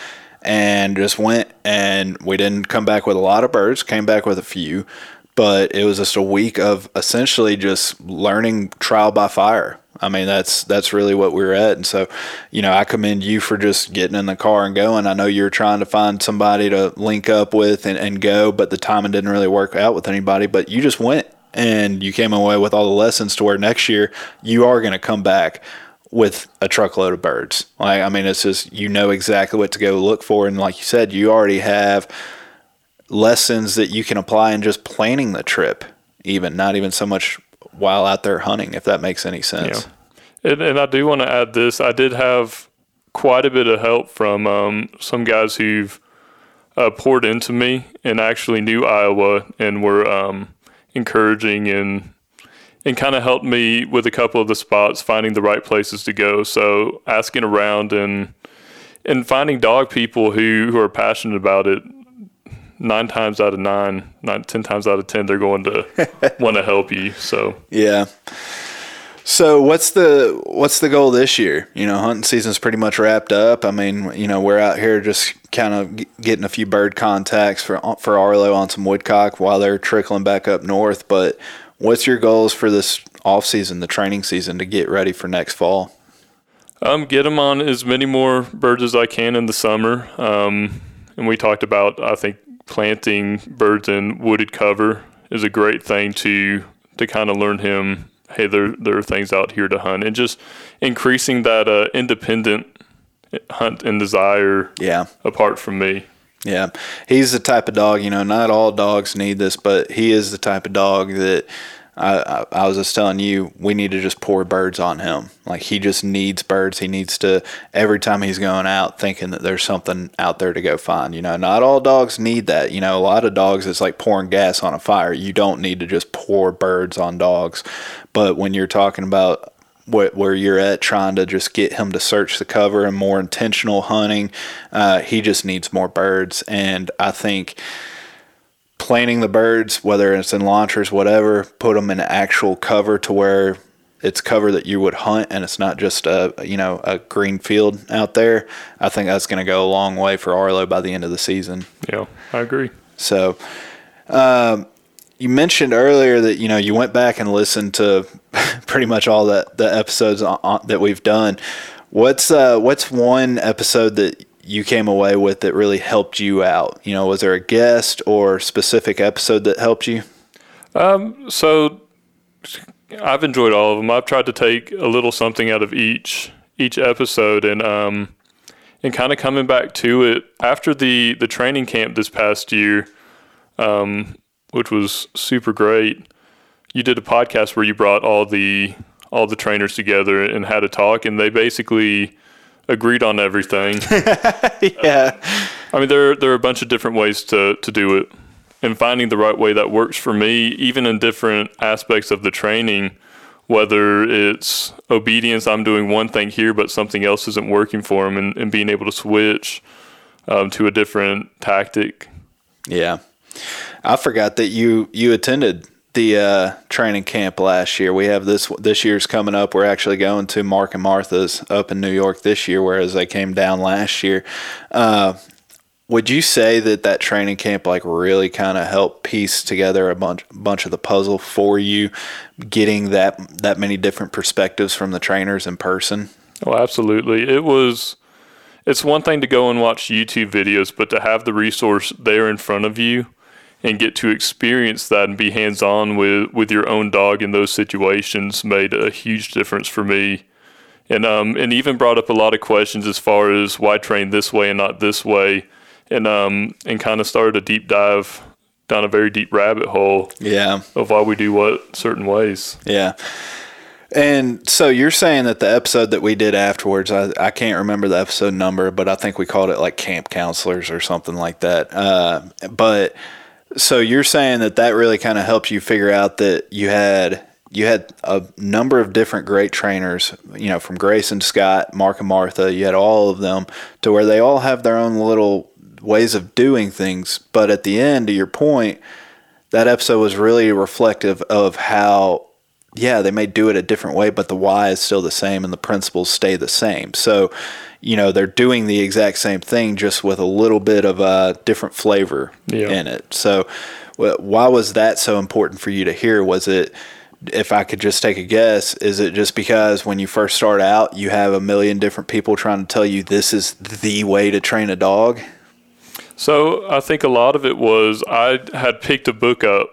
and 0.43 0.97
just 0.97 1.19
went. 1.19 1.51
And 1.65 2.19
we 2.23 2.37
didn't 2.37 2.69
come 2.69 2.85
back 2.85 3.07
with 3.07 3.17
a 3.17 3.21
lot 3.21 3.45
of 3.45 3.53
birds. 3.53 3.83
Came 3.83 4.07
back 4.07 4.27
with 4.27 4.39
a 4.39 4.43
few, 4.43 4.87
but 5.35 5.75
it 5.75 5.85
was 5.85 5.99
just 5.99 6.17
a 6.17 6.23
week 6.23 6.59
of 6.59 6.91
essentially 6.95 7.57
just 7.57 8.01
learning 8.01 8.71
trial 8.79 9.13
by 9.13 9.29
fire. 9.29 9.79
I 10.01 10.09
mean, 10.09 10.27
that's 10.27 10.65
that's 10.65 10.93
really 10.93 11.15
what 11.15 11.33
we 11.33 11.45
were 11.45 11.53
at. 11.53 11.77
And 11.77 11.87
so, 11.87 12.09
you 12.51 12.61
know, 12.61 12.73
I 12.73 12.85
commend 12.85 13.23
you 13.23 13.39
for 13.39 13.57
just 13.57 13.93
getting 13.93 14.17
in 14.17 14.27
the 14.27 14.35
car 14.35 14.67
and 14.67 14.75
going. 14.75 15.07
I 15.07 15.13
know 15.13 15.27
you're 15.27 15.51
trying 15.51 15.79
to 15.79 15.87
find 15.87 16.21
somebody 16.21 16.69
to 16.71 16.93
link 16.97 17.29
up 17.29 17.55
with 17.55 17.87
and, 17.87 17.97
and 17.97 18.21
go, 18.21 18.51
but 18.51 18.71
the 18.71 18.77
timing 18.77 19.13
didn't 19.13 19.31
really 19.31 19.47
work 19.47 19.77
out 19.77 19.95
with 19.95 20.09
anybody. 20.09 20.47
But 20.47 20.69
you 20.69 20.83
just 20.83 20.99
went 20.99 21.29
and 21.55 22.03
you 22.03 22.13
came 22.13 22.33
away 22.33 22.57
with 22.57 22.75
all 22.75 22.85
the 22.85 22.95
lessons 22.95 23.37
to 23.37 23.45
where 23.45 23.59
next 23.59 23.89
year 23.89 24.13
you 24.43 24.65
are 24.65 24.81
going 24.81 24.93
to 24.93 24.99
come 24.99 25.23
back 25.23 25.63
with 26.11 26.47
a 26.61 26.69
truckload 26.69 27.15
of 27.15 27.23
birds. 27.23 27.67
Like, 27.79 28.03
I 28.03 28.09
mean, 28.09 28.27
it's 28.27 28.43
just 28.43 28.73
you 28.73 28.89
know 28.89 29.11
exactly 29.11 29.59
what 29.59 29.73
to 29.73 29.79
go 29.79 29.99
look 29.99 30.23
for. 30.23 30.47
And 30.47 30.59
like 30.59 30.79
you 30.79 30.85
said, 30.85 31.13
you 31.13 31.31
already 31.31 31.61
have 31.61 32.07
lessons 33.09 33.75
that 33.75 33.89
you 33.89 34.05
can 34.05 34.17
apply 34.17 34.53
in 34.53 34.63
just 34.63 34.85
planning 34.85 35.33
the 35.33 35.43
trip, 35.43 35.85
even 36.25 36.55
not 36.57 36.77
even 36.77 36.91
so 36.91 37.07
much 37.07 37.39
while 37.73 38.05
out 38.05 38.23
there 38.23 38.41
hunting, 38.41 38.75
if 38.75 38.85
that 38.85 39.01
makes 39.01 39.25
any 39.25 39.43
sense. 39.43 39.89
And, 40.45 40.61
and 40.61 40.79
I 40.79 40.87
do 40.87 41.07
want 41.07 41.23
to 41.23 41.31
add 41.31 41.55
this. 41.55 41.81
I 41.81 41.93
did 41.93 42.13
have 42.13 42.69
quite 43.13 43.45
a 43.45 43.51
bit 43.51 43.67
of 43.67 43.81
help 43.81 44.11
from 44.11 44.47
um, 44.47 44.89
some 45.01 45.25
guys 45.25 45.57
who've 45.57 45.99
uh, 46.77 46.91
poured 46.91 47.25
into 47.25 47.53
me 47.53 47.87
and 48.05 48.21
actually 48.21 48.61
knew 48.61 48.85
Iowa 48.85 49.47
and 49.59 49.83
were 49.83 50.09
um, 50.09 50.49
encouraging 50.95 51.69
and 51.69 52.13
and 52.85 52.97
kind 52.97 53.15
of 53.15 53.23
helped 53.23 53.45
me 53.45 53.85
with 53.85 54.07
a 54.07 54.11
couple 54.11 54.41
of 54.41 54.49
the 54.49 54.57
spots, 54.57 55.01
finding 55.01 55.35
the 55.35 55.43
right 55.43 55.63
places 55.63 56.03
to 56.05 56.13
go. 56.13 56.43
So 56.43 57.01
asking 57.07 57.45
around 57.45 57.93
and 57.93 58.35
and 59.05 59.27
finding 59.27 59.59
dog 59.59 59.91
people 59.91 60.31
who, 60.31 60.69
who 60.71 60.79
are 60.79 60.89
passionate 60.89 61.37
about 61.37 61.67
it. 61.67 61.83
Nine 62.79 63.07
times 63.07 63.41
out 63.41 63.55
of 63.55 63.61
nine, 63.61 64.13
nine, 64.23 64.43
ten 64.43 64.65
times 64.65 64.89
out 64.89 64.99
of 64.99 65.07
ten, 65.07 65.27
they're 65.27 65.39
going 65.39 65.63
to 65.65 66.35
want 66.41 66.57
to 66.57 66.65
help 66.65 66.91
you. 66.91 67.13
So 67.13 67.55
Yeah. 67.71 68.07
So 69.25 69.63
what's 69.63 69.91
the 69.91 70.41
what's 70.47 70.81
the 70.81 70.89
goal 70.89 71.11
this 71.11 71.39
year? 71.39 71.69
You 71.75 71.87
know, 71.87 71.99
hunting 71.99 72.25
season's 72.25 72.59
pretty 72.59 72.79
much 72.79 72.99
wrapped 72.99 73.33
up. 73.33 73.65
I 73.65 73.71
mean, 73.71 74.13
you 74.15 74.27
know, 74.27 74.41
we're 74.41 74.59
out 74.59 74.79
here 74.79 75.01
just 75.01 75.35
kind 75.53 75.75
of 75.75 76.21
getting 76.21 76.45
a 76.45 76.49
few 76.49 76.67
bird 76.67 76.97
contacts 76.97 77.63
for 77.63 77.81
for 78.01 78.19
Arlo 78.19 78.53
on 78.53 78.69
some 78.69 78.85
woodcock 78.85 79.39
while 79.39 79.59
they're 79.59 79.79
trickling 79.79 80.25
back 80.25 80.49
up 80.49 80.63
north. 80.63 81.07
But 81.07 81.39
what's 81.79 82.07
your 82.07 82.19
goals 82.19 82.53
for 82.53 82.71
this 82.71 83.01
off 83.25 83.47
season, 83.47 83.81
the 83.81 83.87
training 83.87 84.25
season, 84.25 84.59
to 84.59 84.65
get 84.65 84.89
ready 84.89 85.13
for 85.13 85.29
next 85.29 85.55
fall? 85.55 85.93
Um, 86.81 87.05
get 87.05 87.23
them 87.23 87.39
on 87.39 87.61
as 87.61 87.85
many 87.85 88.07
more 88.07 88.43
birds 88.43 88.83
as 88.83 88.97
I 88.97 89.07
can 89.07 89.37
in 89.37 89.47
the 89.47 89.53
summer. 89.53 90.09
Um, 90.19 90.81
and 91.17 91.29
we 91.29 91.37
talked 91.37 91.63
about, 91.63 92.03
I 92.03 92.17
think, 92.17 92.39
planting 92.67 93.41
birds 93.47 93.89
in 93.89 94.19
wooded 94.19 94.51
cover 94.51 95.05
is 95.31 95.45
a 95.45 95.49
great 95.49 95.83
thing 95.83 96.13
to 96.15 96.65
to 96.97 97.07
kind 97.07 97.31
of 97.31 97.37
learn 97.37 97.59
him. 97.59 98.11
Hey, 98.35 98.47
there 98.47 98.75
there 98.79 98.97
are 98.97 99.03
things 99.03 99.33
out 99.33 99.53
here 99.53 99.69
to 99.69 99.79
hunt, 99.79 100.05
and 100.05 100.15
just 100.15 100.39
increasing 100.81 101.43
that 101.43 101.69
uh, 101.69 101.89
independent 101.95 102.67
hunt 103.51 103.83
and 103.83 103.99
desire. 103.99 104.71
Yeah. 104.79 105.07
Apart 105.25 105.59
from 105.59 105.79
me. 105.79 106.07
Yeah, 106.45 106.71
he's 107.09 107.31
the 107.31 107.39
type 107.39 107.69
of 107.69 107.75
dog. 107.75 108.03
You 108.03 108.11
know, 108.11 108.25
not 108.25 108.51
all 108.51 108.73
dogs 108.73 109.15
need 109.15 109.39
this, 109.39 109.57
but 109.57 109.93
he 109.93 110.11
is 110.11 110.33
the 110.33 110.39
type 110.39 110.67
of 110.67 110.73
dog 110.73 111.13
that 111.13 111.47
I, 111.97 112.19
I, 112.19 112.45
I, 112.63 112.67
was 112.67 112.79
just 112.79 112.95
telling 112.95 113.19
you, 113.19 113.53
we 113.59 113.75
need 113.75 113.91
to 113.91 114.01
just 114.01 114.21
pour 114.21 114.45
birds 114.45 114.81
on 114.81 114.99
him. 114.99 115.29
Like 115.45 115.61
he 115.63 115.79
just 115.79 116.03
needs 116.03 116.43
birds. 116.43 116.79
He 116.79 116.89
needs 116.89 117.19
to 117.19 117.43
every 117.75 118.01
time 118.01 118.23
he's 118.23 118.39
going 118.39 118.67
out, 118.67 118.99
thinking 118.99 119.31
that 119.31 119.43
there's 119.43 119.63
something 119.63 120.11
out 120.19 120.39
there 120.39 120.55
to 120.55 120.63
go 120.63 120.79
find. 120.79 121.15
You 121.15 121.21
know, 121.21 121.37
not 121.37 121.63
all 121.63 121.81
dogs 121.81 122.19
need 122.19 122.47
that. 122.47 122.73
You 122.73 122.81
know, 122.81 122.99
a 122.99 123.01
lot 123.01 123.27
of 123.27 123.35
dogs 123.35 123.67
it's 123.67 123.83
like 123.83 123.99
pouring 123.99 124.31
gas 124.31 124.63
on 124.63 124.73
a 124.73 124.79
fire. 124.79 125.13
You 125.13 125.35
don't 125.35 125.61
need 125.61 125.81
to 125.81 125.87
just 125.87 126.13
pour 126.13 126.51
birds 126.51 126.97
on 126.97 127.19
dogs. 127.19 127.63
But 128.13 128.37
when 128.37 128.55
you're 128.55 128.67
talking 128.67 129.05
about 129.05 129.53
what, 129.87 130.15
where 130.15 130.35
you're 130.35 130.59
at 130.59 130.81
trying 130.81 131.17
to 131.17 131.27
just 131.27 131.55
get 131.55 131.75
him 131.75 131.93
to 131.93 132.01
search 132.01 132.39
the 132.39 132.45
cover 132.45 132.85
and 132.85 132.97
more 132.97 133.19
intentional 133.19 133.83
hunting. 133.83 134.31
Uh, 134.71 135.01
he 135.01 135.21
just 135.21 135.45
needs 135.45 135.73
more 135.73 135.89
birds. 135.89 136.43
And 136.43 136.91
I 137.01 137.11
think 137.11 137.57
planting 138.79 139.21
the 139.21 139.29
birds, 139.29 139.83
whether 139.85 140.15
it's 140.15 140.33
in 140.33 140.43
launchers, 140.43 140.93
whatever, 140.93 141.45
put 141.45 141.75
them 141.75 141.91
in 141.91 142.01
actual 142.01 142.57
cover 142.57 142.99
to 143.01 143.13
where 143.13 143.57
it's 144.03 144.21
cover 144.21 144.51
that 144.51 144.67
you 144.67 144.81
would 144.81 144.95
hunt 144.95 145.29
and 145.31 145.45
it's 145.45 145.61
not 145.61 145.79
just 145.79 146.07
a 146.07 146.35
you 146.43 146.57
know 146.57 146.81
a 146.83 146.99
green 146.99 147.39
field 147.39 147.85
out 147.91 148.15
there. 148.15 148.49
I 148.81 148.89
think 148.89 149.07
that's 149.07 149.27
going 149.27 149.39
to 149.39 149.49
go 149.49 149.65
a 149.65 149.71
long 149.71 149.95
way 149.95 150.17
for 150.17 150.35
Arlo 150.35 150.67
by 150.67 150.81
the 150.81 150.93
end 150.93 151.05
of 151.05 151.11
the 151.11 151.19
season. 151.19 151.67
Yeah, 151.89 152.07
I 152.33 152.41
agree. 152.41 152.71
So, 152.97 153.39
um, 154.09 154.67
you 155.23 155.29
mentioned 155.29 155.73
earlier 155.73 156.21
that 156.21 156.39
you 156.39 156.49
know 156.49 156.57
you 156.57 156.75
went 156.75 156.93
back 156.93 157.21
and 157.21 157.33
listened 157.33 157.73
to 157.75 158.05
pretty 158.67 158.87
much 158.87 159.07
all 159.07 159.27
that 159.27 159.57
the 159.57 159.73
episodes 159.73 160.21
on, 160.21 160.37
on, 160.43 160.67
that 160.67 160.81
we've 160.81 161.03
done. 161.05 161.39
What's 161.91 162.33
uh, 162.33 162.59
what's 162.59 162.91
one 162.91 163.39
episode 163.39 163.95
that 163.97 164.27
you 164.43 164.65
came 164.65 164.89
away 164.89 165.15
with 165.15 165.41
that 165.43 165.55
really 165.55 165.79
helped 165.79 166.19
you 166.19 166.43
out? 166.43 166.81
You 166.83 166.95
know, 166.95 167.07
was 167.07 167.21
there 167.21 167.35
a 167.35 167.41
guest 167.41 168.03
or 168.05 168.41
specific 168.41 169.01
episode 169.01 169.45
that 169.45 169.61
helped 169.61 169.87
you? 169.87 170.03
Um, 170.75 171.31
so 171.31 171.83
I've 173.01 173.23
enjoyed 173.23 173.53
all 173.53 173.75
of 173.75 173.79
them. 173.79 173.93
I've 173.93 174.07
tried 174.07 174.27
to 174.27 174.33
take 174.33 174.73
a 174.73 174.89
little 174.89 175.13
something 175.13 175.53
out 175.53 175.63
of 175.63 175.73
each 175.73 176.33
each 176.59 176.79
episode, 176.79 177.45
and 177.45 177.63
um, 177.63 178.09
and 178.83 178.93
kind 178.93 179.13
of 179.13 179.21
coming 179.21 179.47
back 179.47 179.73
to 179.75 180.03
it 180.03 180.25
after 180.41 180.75
the 180.75 181.15
the 181.15 181.29
training 181.29 181.67
camp 181.67 181.95
this 181.95 182.09
past 182.09 182.51
year. 182.51 182.89
Um, 183.57 184.17
which 184.53 184.71
was 184.71 185.09
super 185.15 185.53
great. 185.53 186.07
You 186.73 186.83
did 186.83 186.97
a 186.97 187.03
podcast 187.03 187.57
where 187.57 187.65
you 187.65 187.75
brought 187.75 188.05
all 188.05 188.25
the 188.25 188.75
all 189.11 189.27
the 189.27 189.37
trainers 189.37 189.75
together 189.75 190.25
and 190.25 190.47
had 190.47 190.65
a 190.65 190.69
talk, 190.69 191.05
and 191.05 191.21
they 191.21 191.29
basically 191.29 192.17
agreed 192.69 193.03
on 193.03 193.21
everything. 193.21 193.81
yeah. 194.83 195.17
I 195.73 195.79
mean, 195.79 195.89
there 195.89 196.15
there 196.17 196.31
are 196.31 196.35
a 196.35 196.39
bunch 196.39 196.63
of 196.63 196.69
different 196.69 196.97
ways 196.97 197.23
to 197.25 197.57
to 197.57 197.73
do 197.73 197.97
it, 197.97 198.11
and 198.63 198.79
finding 198.79 199.09
the 199.09 199.17
right 199.17 199.37
way 199.37 199.53
that 199.53 199.71
works 199.71 199.97
for 199.97 200.15
me, 200.15 200.49
even 200.53 200.87
in 200.87 200.99
different 200.99 201.51
aspects 201.61 202.11
of 202.11 202.23
the 202.23 202.31
training. 202.31 202.97
Whether 203.49 204.05
it's 204.05 204.73
obedience, 204.89 205.47
I'm 205.47 205.65
doing 205.65 205.89
one 205.89 206.09
thing 206.09 206.31
here, 206.31 206.55
but 206.55 206.71
something 206.71 207.05
else 207.05 207.29
isn't 207.29 207.51
working 207.51 207.83
for 207.83 208.05
them, 208.05 208.17
and, 208.17 208.37
and 208.37 208.51
being 208.51 208.71
able 208.71 208.87
to 208.87 208.93
switch 208.93 209.63
um, 210.29 210.49
to 210.51 210.67
a 210.67 210.71
different 210.71 211.29
tactic. 211.41 212.09
Yeah. 212.67 212.99
I 213.85 213.97
forgot 213.97 214.37
that 214.37 214.49
you 214.49 214.89
you 214.93 215.13
attended 215.13 215.69
the 215.95 216.17
uh, 216.17 216.53
training 216.69 217.05
camp 217.05 217.39
last 217.39 217.79
year. 217.79 217.93
We 217.93 218.07
have 218.07 218.25
this 218.25 218.47
this 218.59 218.85
year's 218.85 219.07
coming 219.07 219.35
up. 219.35 219.55
We're 219.55 219.65
actually 219.65 219.97
going 219.97 220.27
to 220.29 220.43
Mark 220.43 220.75
and 220.75 220.83
Martha's 220.83 221.45
up 221.51 221.71
in 221.71 221.81
New 221.81 221.93
York 221.93 222.23
this 222.23 222.49
year, 222.49 222.63
whereas 222.63 222.95
they 222.95 223.07
came 223.07 223.35
down 223.35 223.61
last 223.61 224.03
year. 224.03 224.25
Uh, 224.71 225.15
would 225.89 226.09
you 226.09 226.23
say 226.23 226.61
that 226.61 226.85
that 226.85 227.01
training 227.01 227.37
camp 227.37 227.67
like 227.67 227.83
really 227.85 228.31
kind 228.31 228.57
of 228.57 228.67
helped 228.67 229.03
piece 229.03 229.43
together 229.43 229.91
a 229.91 229.97
bunch 229.97 230.25
bunch 230.33 230.65
of 230.65 230.71
the 230.71 230.79
puzzle 230.79 231.19
for 231.19 231.59
you, 231.59 231.91
getting 232.49 232.91
that 232.91 233.43
that 233.43 233.59
many 233.59 233.77
different 233.77 234.13
perspectives 234.13 234.75
from 234.75 234.93
the 234.93 235.01
trainers 235.01 235.47
in 235.47 235.57
person? 235.57 236.09
Oh, 236.47 236.57
absolutely. 236.57 237.29
It 237.29 237.45
was. 237.45 237.97
It's 238.65 238.85
one 238.85 239.03
thing 239.03 239.21
to 239.21 239.27
go 239.27 239.51
and 239.51 239.61
watch 239.61 239.89
YouTube 239.89 240.31
videos, 240.31 240.75
but 240.75 240.89
to 240.91 241.01
have 241.01 241.25
the 241.25 241.35
resource 241.35 241.93
there 241.99 242.31
in 242.31 242.37
front 242.37 242.65
of 242.65 242.79
you 242.79 243.07
and 243.63 243.79
get 243.79 243.95
to 243.97 244.09
experience 244.09 244.89
that 244.89 245.09
and 245.09 245.17
be 245.17 245.31
hands 245.31 245.63
on 245.63 245.97
with, 245.97 246.33
with 246.33 246.51
your 246.51 246.69
own 246.69 246.91
dog 246.91 247.23
in 247.23 247.31
those 247.31 247.53
situations 247.53 248.45
made 248.45 248.75
a 248.75 248.91
huge 248.91 249.31
difference 249.31 249.69
for 249.69 249.85
me. 249.85 250.25
And 250.89 251.07
um 251.07 251.37
and 251.37 251.53
even 251.53 251.79
brought 251.79 251.97
up 251.97 252.11
a 252.11 252.13
lot 252.13 252.35
of 252.35 252.41
questions 252.41 252.87
as 252.87 252.99
far 252.99 253.33
as 253.33 253.59
why 253.59 253.79
train 253.79 254.11
this 254.11 254.33
way 254.33 254.51
and 254.51 254.59
not 254.59 254.81
this 254.81 255.05
way. 255.05 255.47
And 255.91 256.07
um 256.07 256.55
and 256.67 256.81
kind 256.81 257.01
of 257.01 257.07
started 257.07 257.37
a 257.37 257.41
deep 257.41 257.69
dive 257.69 258.21
down 258.69 258.85
a 258.85 258.89
very 258.89 259.09
deep 259.09 259.33
rabbit 259.33 259.67
hole. 259.67 260.11
Yeah. 260.19 260.63
Of 260.75 260.91
why 260.91 261.03
we 261.03 261.15
do 261.15 261.33
what 261.33 261.77
certain 261.77 262.07
ways. 262.07 262.57
Yeah. 262.67 262.95
And 263.95 264.49
so 264.49 264.69
you're 264.69 264.91
saying 264.91 265.25
that 265.25 265.41
the 265.41 265.51
episode 265.51 265.91
that 265.91 266.01
we 266.01 266.15
did 266.15 266.35
afterwards, 266.35 266.91
I, 266.91 267.13
I 267.21 267.31
can't 267.31 267.59
remember 267.59 267.89
the 267.89 267.99
episode 267.99 268.33
number, 268.33 268.71
but 268.71 268.89
I 268.89 268.95
think 268.95 269.19
we 269.19 269.27
called 269.27 269.51
it 269.51 269.59
like 269.59 269.77
camp 269.77 270.09
counselors 270.09 270.71
or 270.71 270.81
something 270.81 271.15
like 271.15 271.41
that. 271.41 271.73
Uh, 271.73 272.23
but 272.51 272.95
so 273.57 273.79
you're 273.79 274.05
saying 274.05 274.41
that 274.41 274.57
that 274.57 274.71
really 274.71 274.99
kind 274.99 275.19
of 275.19 275.25
helped 275.25 275.51
you 275.51 275.61
figure 275.61 275.91
out 275.91 276.19
that 276.19 276.53
you 276.53 276.69
had 276.69 277.27
you 277.51 277.67
had 277.67 277.93
a 278.03 278.25
number 278.39 278.81
of 278.81 278.95
different 278.95 279.27
great 279.27 279.53
trainers, 279.53 280.17
you 280.35 280.49
know, 280.49 280.59
from 280.59 280.77
Grayson 280.77 281.21
Scott, 281.21 281.75
Mark 281.75 282.01
and 282.01 282.09
Martha. 282.09 282.53
You 282.53 282.65
had 282.65 282.75
all 282.75 283.11
of 283.11 283.19
them 283.19 283.47
to 283.83 283.93
where 283.93 284.07
they 284.07 284.19
all 284.19 284.39
have 284.39 284.63
their 284.63 284.79
own 284.79 284.97
little 284.97 285.51
ways 285.83 286.15
of 286.15 286.35
doing 286.35 286.71
things. 286.71 287.19
But 287.19 287.51
at 287.51 287.63
the 287.63 287.79
end, 287.79 288.07
to 288.07 288.13
your 288.15 288.27
point, 288.27 288.81
that 289.51 289.69
episode 289.69 290.01
was 290.01 290.17
really 290.17 290.51
reflective 290.51 291.21
of 291.23 291.57
how 291.57 292.27
yeah, 292.75 293.03
they 293.03 293.11
may 293.11 293.27
do 293.27 293.49
it 293.49 293.57
a 293.57 293.63
different 293.63 293.97
way, 293.97 294.11
but 294.11 294.29
the 294.29 294.37
why 294.37 294.71
is 294.71 294.81
still 294.81 295.03
the 295.03 295.11
same 295.11 295.45
and 295.45 295.53
the 295.53 295.59
principles 295.59 296.09
stay 296.09 296.37
the 296.37 296.49
same. 296.49 296.95
So, 296.95 297.31
you 297.81 297.97
know, 297.97 298.13
they're 298.13 298.27
doing 298.27 298.67
the 298.67 298.81
exact 298.81 299.19
same 299.19 299.41
thing 299.41 299.77
just 299.77 300.03
with 300.03 300.19
a 300.19 300.25
little 300.25 300.61
bit 300.61 300.85
of 300.85 300.99
a 300.99 301.39
different 301.45 301.75
flavor 301.75 302.33
yeah. 302.47 302.69
in 302.69 302.87
it. 302.87 303.13
So, 303.13 303.47
why 303.97 304.49
was 304.49 304.73
that 304.73 304.99
so 304.99 305.19
important 305.19 305.61
for 305.61 305.71
you 305.71 305.85
to 305.85 305.93
hear? 305.93 306.25
Was 306.25 306.49
it, 306.49 306.75
if 307.27 307.53
I 307.53 307.63
could 307.63 307.79
just 307.79 308.03
take 308.03 308.17
a 308.17 308.25
guess, 308.25 308.75
is 308.79 309.01
it 309.01 309.13
just 309.13 309.37
because 309.37 309.85
when 309.85 309.99
you 309.99 310.07
first 310.07 310.35
start 310.35 310.61
out, 310.63 310.97
you 310.97 311.11
have 311.11 311.35
a 311.35 311.41
million 311.41 311.79
different 311.79 312.09
people 312.09 312.37
trying 312.37 312.61
to 312.61 312.67
tell 312.67 312.87
you 312.87 313.03
this 313.03 313.35
is 313.35 313.53
the 313.55 314.03
way 314.05 314.31
to 314.31 314.41
train 314.41 314.71
a 314.71 314.77
dog? 314.77 315.21
So, 316.17 316.69
I 316.71 316.81
think 316.81 317.05
a 317.05 317.09
lot 317.09 317.37
of 317.37 317.45
it 317.45 317.59
was 317.59 318.03
I 318.09 318.41
had 318.55 318.81
picked 318.81 319.09
a 319.09 319.13
book 319.13 319.45
up 319.45 319.69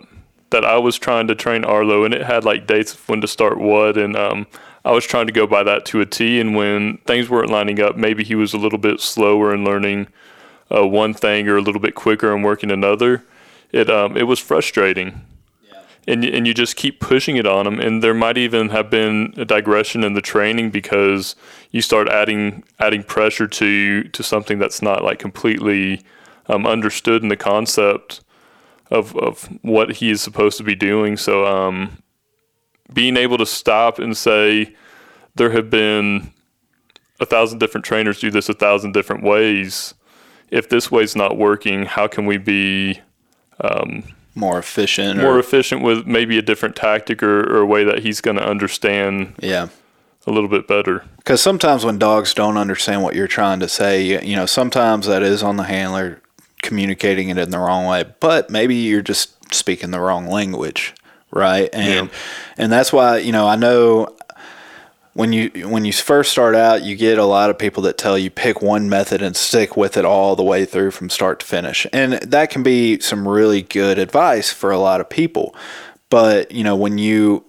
that 0.51 0.65
I 0.65 0.77
was 0.77 0.97
trying 0.97 1.27
to 1.27 1.35
train 1.35 1.63
Arlo, 1.63 2.03
and 2.03 2.13
it 2.13 2.23
had 2.23 2.43
like 2.43 2.67
dates 2.67 2.93
of 2.93 3.07
when 3.07 3.21
to 3.21 3.27
start 3.27 3.59
what, 3.59 3.97
and 3.97 4.15
um, 4.15 4.47
I 4.83 4.91
was 4.91 5.05
trying 5.05 5.27
to 5.27 5.33
go 5.33 5.45
by 5.45 5.63
that 5.63 5.85
to 5.87 6.01
a 6.01 6.05
T. 6.05 6.39
And 6.39 6.55
when 6.55 6.97
things 6.99 7.29
weren't 7.29 7.51
lining 7.51 7.79
up, 7.81 7.95
maybe 7.95 8.23
he 8.23 8.35
was 8.35 8.53
a 8.53 8.57
little 8.57 8.79
bit 8.79 8.99
slower 8.99 9.53
in 9.53 9.63
learning 9.63 10.07
uh, 10.73 10.87
one 10.87 11.13
thing 11.13 11.47
or 11.47 11.57
a 11.57 11.61
little 11.61 11.81
bit 11.81 11.95
quicker 11.95 12.35
in 12.35 12.41
working 12.41 12.71
another. 12.71 13.23
It 13.71 13.89
um, 13.89 14.17
it 14.17 14.23
was 14.23 14.39
frustrating. 14.39 15.25
Yeah. 15.63 15.81
and 16.07 16.25
and 16.25 16.47
you 16.47 16.53
just 16.53 16.75
keep 16.75 16.99
pushing 16.99 17.35
it 17.35 17.45
on 17.45 17.67
him. 17.67 17.79
And 17.79 18.01
there 18.01 18.13
might 18.13 18.37
even 18.37 18.69
have 18.69 18.89
been 18.89 19.33
a 19.37 19.45
digression 19.45 20.03
in 20.03 20.13
the 20.13 20.21
training 20.21 20.71
because 20.71 21.35
you 21.71 21.81
start 21.81 22.09
adding 22.09 22.63
adding 22.79 23.03
pressure 23.03 23.47
to 23.47 24.03
to 24.03 24.23
something 24.23 24.57
that's 24.57 24.81
not 24.81 25.03
like 25.03 25.19
completely 25.19 26.01
um, 26.47 26.65
understood 26.65 27.21
in 27.21 27.29
the 27.29 27.37
concept 27.37 28.21
of 28.89 29.15
of 29.15 29.43
what 29.61 29.93
he 29.93 30.09
is 30.09 30.21
supposed 30.21 30.57
to 30.57 30.63
be 30.63 30.75
doing. 30.75 31.17
So 31.17 31.45
um, 31.45 32.01
being 32.93 33.17
able 33.17 33.37
to 33.37 33.45
stop 33.45 33.99
and 33.99 34.15
say 34.15 34.75
there 35.35 35.51
have 35.51 35.69
been 35.69 36.31
a 37.19 37.25
thousand 37.25 37.59
different 37.59 37.85
trainers 37.85 38.19
do 38.19 38.31
this 38.31 38.49
a 38.49 38.53
thousand 38.53 38.93
different 38.93 39.23
ways. 39.23 39.93
If 40.49 40.69
this 40.69 40.89
way's 40.89 41.15
not 41.15 41.37
working, 41.37 41.85
how 41.85 42.07
can 42.07 42.25
we 42.25 42.37
be 42.37 43.01
um, 43.61 44.03
more 44.33 44.57
efficient? 44.57 45.19
More 45.19 45.35
or, 45.35 45.39
efficient 45.39 45.83
with 45.83 46.07
maybe 46.07 46.37
a 46.39 46.41
different 46.41 46.75
tactic 46.75 47.21
or, 47.21 47.41
or 47.41 47.59
a 47.59 47.65
way 47.65 47.83
that 47.83 47.99
he's 47.99 48.21
going 48.21 48.37
to 48.37 48.47
understand. 48.47 49.35
Yeah. 49.39 49.67
A 50.27 50.31
little 50.31 50.49
bit 50.49 50.67
better. 50.67 51.05
Because 51.17 51.41
sometimes 51.41 51.85
when 51.85 51.97
dogs 51.97 52.33
don't 52.33 52.57
understand 52.57 53.01
what 53.01 53.15
you're 53.15 53.27
trying 53.27 53.61
to 53.61 53.67
say, 53.67 54.03
you, 54.03 54.19
you 54.21 54.35
know, 54.35 54.45
sometimes 54.45 55.07
that 55.07 55.23
is 55.23 55.41
on 55.41 55.57
the 55.57 55.63
handler 55.63 56.21
communicating 56.61 57.29
it 57.29 57.37
in 57.37 57.49
the 57.49 57.59
wrong 57.59 57.85
way. 57.85 58.05
But 58.19 58.49
maybe 58.49 58.75
you're 58.75 59.01
just 59.01 59.53
speaking 59.53 59.91
the 59.91 59.99
wrong 59.99 60.27
language, 60.27 60.93
right? 61.31 61.69
And 61.73 62.09
yeah. 62.09 62.15
and 62.57 62.71
that's 62.71 62.93
why 62.93 63.17
you 63.17 63.31
know 63.31 63.47
I 63.47 63.55
know 63.55 64.15
when 65.13 65.33
you 65.33 65.49
when 65.67 65.85
you 65.85 65.91
first 65.91 66.31
start 66.31 66.55
out, 66.55 66.83
you 66.83 66.95
get 66.95 67.17
a 67.17 67.25
lot 67.25 67.49
of 67.49 67.57
people 67.57 67.83
that 67.83 67.97
tell 67.97 68.17
you 68.17 68.29
pick 68.29 68.61
one 68.61 68.89
method 68.89 69.21
and 69.21 69.35
stick 69.35 69.75
with 69.75 69.97
it 69.97 70.05
all 70.05 70.35
the 70.35 70.43
way 70.43 70.65
through 70.65 70.91
from 70.91 71.09
start 71.09 71.41
to 71.41 71.45
finish, 71.45 71.85
and 71.91 72.13
that 72.13 72.49
can 72.49 72.63
be 72.63 72.99
some 72.99 73.27
really 73.27 73.61
good 73.61 73.99
advice 73.99 74.53
for 74.53 74.71
a 74.71 74.79
lot 74.79 75.01
of 75.01 75.09
people. 75.09 75.55
But 76.09 76.51
you 76.51 76.63
know 76.63 76.75
when 76.75 76.97
you 76.97 77.43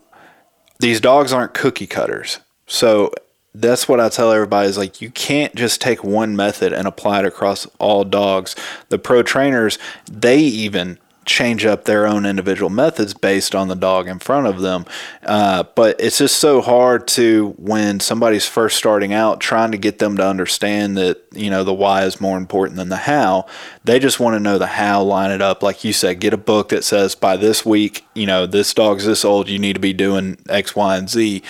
these 0.80 1.00
dogs 1.00 1.32
aren't 1.32 1.54
cookie 1.54 1.86
cutters, 1.86 2.40
so 2.66 3.12
that's 3.54 3.88
what 3.88 4.00
I 4.00 4.08
tell 4.08 4.32
everybody 4.32 4.68
is 4.68 4.78
like 4.78 5.00
you 5.00 5.10
can't 5.10 5.54
just 5.54 5.80
take 5.80 6.04
one 6.04 6.36
method 6.36 6.72
and 6.72 6.86
apply 6.86 7.20
it 7.20 7.24
across 7.24 7.66
all 7.78 8.04
dogs. 8.04 8.54
The 8.88 8.98
pro 8.98 9.22
trainers, 9.22 9.78
they 10.10 10.38
even 10.38 10.98
change 11.26 11.64
up 11.64 11.84
their 11.84 12.06
own 12.06 12.24
individual 12.26 12.70
methods 12.70 13.14
based 13.14 13.54
on 13.54 13.68
the 13.68 13.76
dog 13.76 14.08
in 14.08 14.18
front 14.18 14.46
of 14.46 14.60
them. 14.60 14.84
Uh, 15.22 15.62
but 15.74 15.94
it's 16.00 16.18
just 16.18 16.38
so 16.38 16.60
hard 16.60 17.06
to 17.06 17.54
when 17.56 18.00
somebody's 18.00 18.46
first 18.46 18.76
starting 18.76 19.12
out, 19.12 19.40
trying 19.40 19.70
to 19.70 19.78
get 19.78 19.98
them 19.98 20.16
to 20.16 20.26
understand 20.26 20.96
that 20.96 21.22
you 21.32 21.50
know 21.50 21.62
the 21.62 21.74
why 21.74 22.04
is 22.04 22.20
more 22.20 22.38
important 22.38 22.76
than 22.76 22.88
the 22.88 22.96
how. 22.96 23.46
They 23.84 23.98
just 23.98 24.18
want 24.18 24.34
to 24.34 24.40
know 24.40 24.58
the 24.58 24.66
how, 24.66 25.02
line 25.02 25.30
it 25.30 25.42
up, 25.42 25.62
like 25.62 25.84
you 25.84 25.92
said. 25.92 26.20
Get 26.20 26.34
a 26.34 26.38
book 26.38 26.70
that 26.70 26.84
says 26.84 27.14
by 27.14 27.36
this 27.36 27.64
week, 27.64 28.04
you 28.14 28.26
know, 28.26 28.46
this 28.46 28.74
dog's 28.74 29.06
this 29.06 29.24
old, 29.24 29.48
you 29.48 29.58
need 29.58 29.74
to 29.74 29.80
be 29.80 29.92
doing 29.92 30.38
X, 30.48 30.74
Y, 30.74 30.96
and 30.96 31.08
Z. 31.08 31.42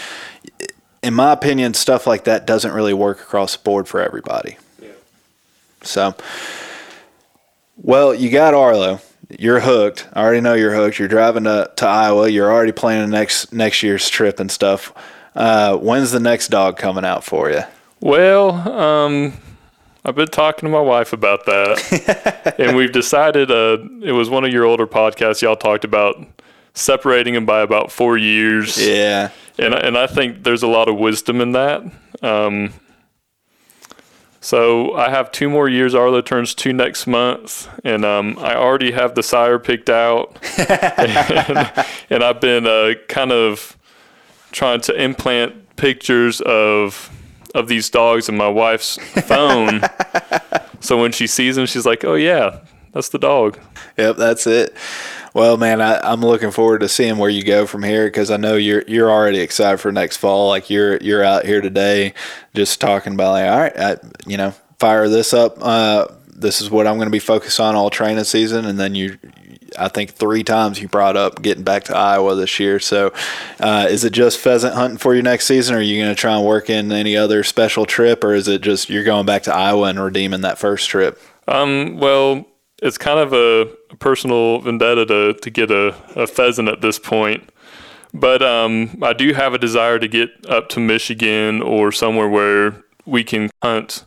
In 1.02 1.14
my 1.14 1.32
opinion, 1.32 1.74
stuff 1.74 2.06
like 2.06 2.24
that 2.24 2.46
doesn't 2.46 2.72
really 2.72 2.94
work 2.94 3.20
across 3.20 3.56
the 3.56 3.62
board 3.62 3.88
for 3.88 4.00
everybody. 4.00 4.58
Yeah. 4.80 4.88
So, 5.82 6.14
well, 7.76 8.14
you 8.14 8.30
got 8.30 8.52
Arlo 8.54 9.00
you're 9.38 9.60
hooked. 9.60 10.08
I 10.12 10.22
already 10.22 10.40
know 10.40 10.54
you're 10.54 10.74
hooked. 10.74 10.98
You're 10.98 11.08
driving 11.08 11.44
to, 11.44 11.70
to 11.76 11.86
Iowa. 11.86 12.28
You're 12.28 12.50
already 12.50 12.72
planning 12.72 13.10
next 13.10 13.52
next 13.52 13.82
year's 13.82 14.08
trip 14.08 14.40
and 14.40 14.50
stuff. 14.50 14.92
Uh, 15.34 15.76
when's 15.76 16.10
the 16.10 16.20
next 16.20 16.48
dog 16.48 16.76
coming 16.76 17.04
out 17.04 17.22
for 17.22 17.50
you? 17.50 17.62
Well, 18.00 18.52
um, 18.68 19.34
I've 20.04 20.16
been 20.16 20.28
talking 20.28 20.66
to 20.66 20.72
my 20.72 20.80
wife 20.80 21.12
about 21.12 21.46
that, 21.46 22.54
and 22.58 22.76
we've 22.76 22.92
decided. 22.92 23.50
Uh, 23.50 23.78
it 24.02 24.12
was 24.12 24.28
one 24.28 24.44
of 24.44 24.52
your 24.52 24.64
older 24.64 24.86
podcasts. 24.86 25.42
Y'all 25.42 25.56
talked 25.56 25.84
about 25.84 26.16
separating 26.74 27.34
them 27.34 27.46
by 27.46 27.60
about 27.60 27.92
four 27.92 28.16
years. 28.16 28.76
Yeah, 28.84 29.30
and 29.58 29.74
and 29.74 29.96
I 29.96 30.06
think 30.06 30.44
there's 30.44 30.62
a 30.62 30.68
lot 30.68 30.88
of 30.88 30.96
wisdom 30.96 31.40
in 31.40 31.52
that. 31.52 31.82
Um, 32.22 32.72
so 34.42 34.94
I 34.94 35.10
have 35.10 35.30
two 35.30 35.50
more 35.50 35.68
years. 35.68 35.94
Arlo 35.94 36.22
turns 36.22 36.54
two 36.54 36.72
next 36.72 37.06
month, 37.06 37.68
and 37.84 38.06
um, 38.06 38.38
I 38.38 38.56
already 38.56 38.92
have 38.92 39.14
the 39.14 39.22
sire 39.22 39.58
picked 39.58 39.90
out, 39.90 40.38
and, 40.58 41.84
and, 42.08 42.24
I've 42.24 42.40
been 42.40 42.66
uh, 42.66 42.94
kind 43.06 43.32
of 43.32 43.76
trying 44.50 44.80
to 44.82 44.94
implant 44.94 45.76
pictures 45.76 46.40
of 46.40 47.10
of 47.54 47.68
these 47.68 47.90
dogs 47.90 48.28
in 48.28 48.36
my 48.36 48.48
wife's 48.48 48.96
phone. 49.26 49.82
so 50.80 51.00
when 51.00 51.12
she 51.12 51.26
sees 51.26 51.56
them, 51.56 51.66
she's 51.66 51.84
like, 51.84 52.02
"Oh 52.04 52.14
yeah, 52.14 52.60
that's 52.92 53.10
the 53.10 53.18
dog." 53.18 53.58
Yep, 53.98 54.16
that's 54.16 54.46
it. 54.46 54.74
Well, 55.32 55.56
man, 55.56 55.80
I, 55.80 56.12
am 56.12 56.22
looking 56.22 56.50
forward 56.50 56.80
to 56.80 56.88
seeing 56.88 57.16
where 57.16 57.30
you 57.30 57.44
go 57.44 57.66
from 57.66 57.82
here 57.82 58.06
because 58.06 58.30
I 58.30 58.36
know 58.36 58.56
you're 58.56 58.82
you're 58.88 59.10
already 59.10 59.38
excited 59.38 59.78
for 59.78 59.92
next 59.92 60.16
fall. 60.16 60.48
Like 60.48 60.70
you're 60.70 60.96
you're 60.98 61.22
out 61.22 61.46
here 61.46 61.60
today, 61.60 62.14
just 62.54 62.80
talking 62.80 63.14
about 63.14 63.32
like, 63.32 63.50
all 63.50 63.58
right, 63.58 63.78
I, 63.78 63.96
you 64.26 64.36
know, 64.36 64.52
fire 64.78 65.08
this 65.08 65.32
up. 65.32 65.56
Uh, 65.60 66.08
this 66.26 66.60
is 66.60 66.70
what 66.70 66.86
I'm 66.86 66.96
going 66.96 67.06
to 67.06 67.12
be 67.12 67.20
focused 67.20 67.60
on 67.60 67.76
all 67.76 67.90
training 67.90 68.24
season, 68.24 68.64
and 68.64 68.78
then 68.78 68.94
you. 68.94 69.18
I 69.78 69.86
think 69.86 70.10
three 70.10 70.42
times 70.42 70.80
you 70.80 70.88
brought 70.88 71.16
up 71.16 71.42
getting 71.42 71.62
back 71.62 71.84
to 71.84 71.96
Iowa 71.96 72.34
this 72.34 72.58
year. 72.58 72.80
So, 72.80 73.12
uh, 73.60 73.86
is 73.88 74.04
it 74.04 74.12
just 74.12 74.38
pheasant 74.38 74.74
hunting 74.74 74.98
for 74.98 75.14
you 75.14 75.22
next 75.22 75.46
season, 75.46 75.76
or 75.76 75.78
are 75.78 75.80
you 75.80 76.02
going 76.02 76.12
to 76.12 76.20
try 76.20 76.36
and 76.36 76.44
work 76.44 76.68
in 76.68 76.90
any 76.90 77.16
other 77.16 77.44
special 77.44 77.86
trip, 77.86 78.24
or 78.24 78.34
is 78.34 78.48
it 78.48 78.62
just 78.62 78.90
you're 78.90 79.04
going 79.04 79.26
back 79.26 79.44
to 79.44 79.54
Iowa 79.54 79.84
and 79.84 80.02
redeeming 80.02 80.40
that 80.40 80.58
first 80.58 80.88
trip? 80.88 81.22
Um, 81.46 81.98
well, 81.98 82.46
it's 82.82 82.98
kind 82.98 83.18
of 83.18 83.32
a, 83.32 83.76
personal 83.98 84.60
vendetta 84.60 85.04
to, 85.04 85.34
to 85.34 85.50
get 85.50 85.70
a, 85.70 85.88
a 86.14 86.26
pheasant 86.26 86.68
at 86.68 86.80
this 86.80 86.98
point. 86.98 87.50
But 88.14 88.42
um, 88.42 88.98
I 89.02 89.12
do 89.12 89.34
have 89.34 89.52
a 89.52 89.58
desire 89.58 89.98
to 89.98 90.08
get 90.08 90.30
up 90.48 90.68
to 90.70 90.80
Michigan 90.80 91.60
or 91.60 91.92
somewhere 91.92 92.28
where 92.28 92.82
we 93.04 93.24
can 93.24 93.50
hunt, 93.62 94.04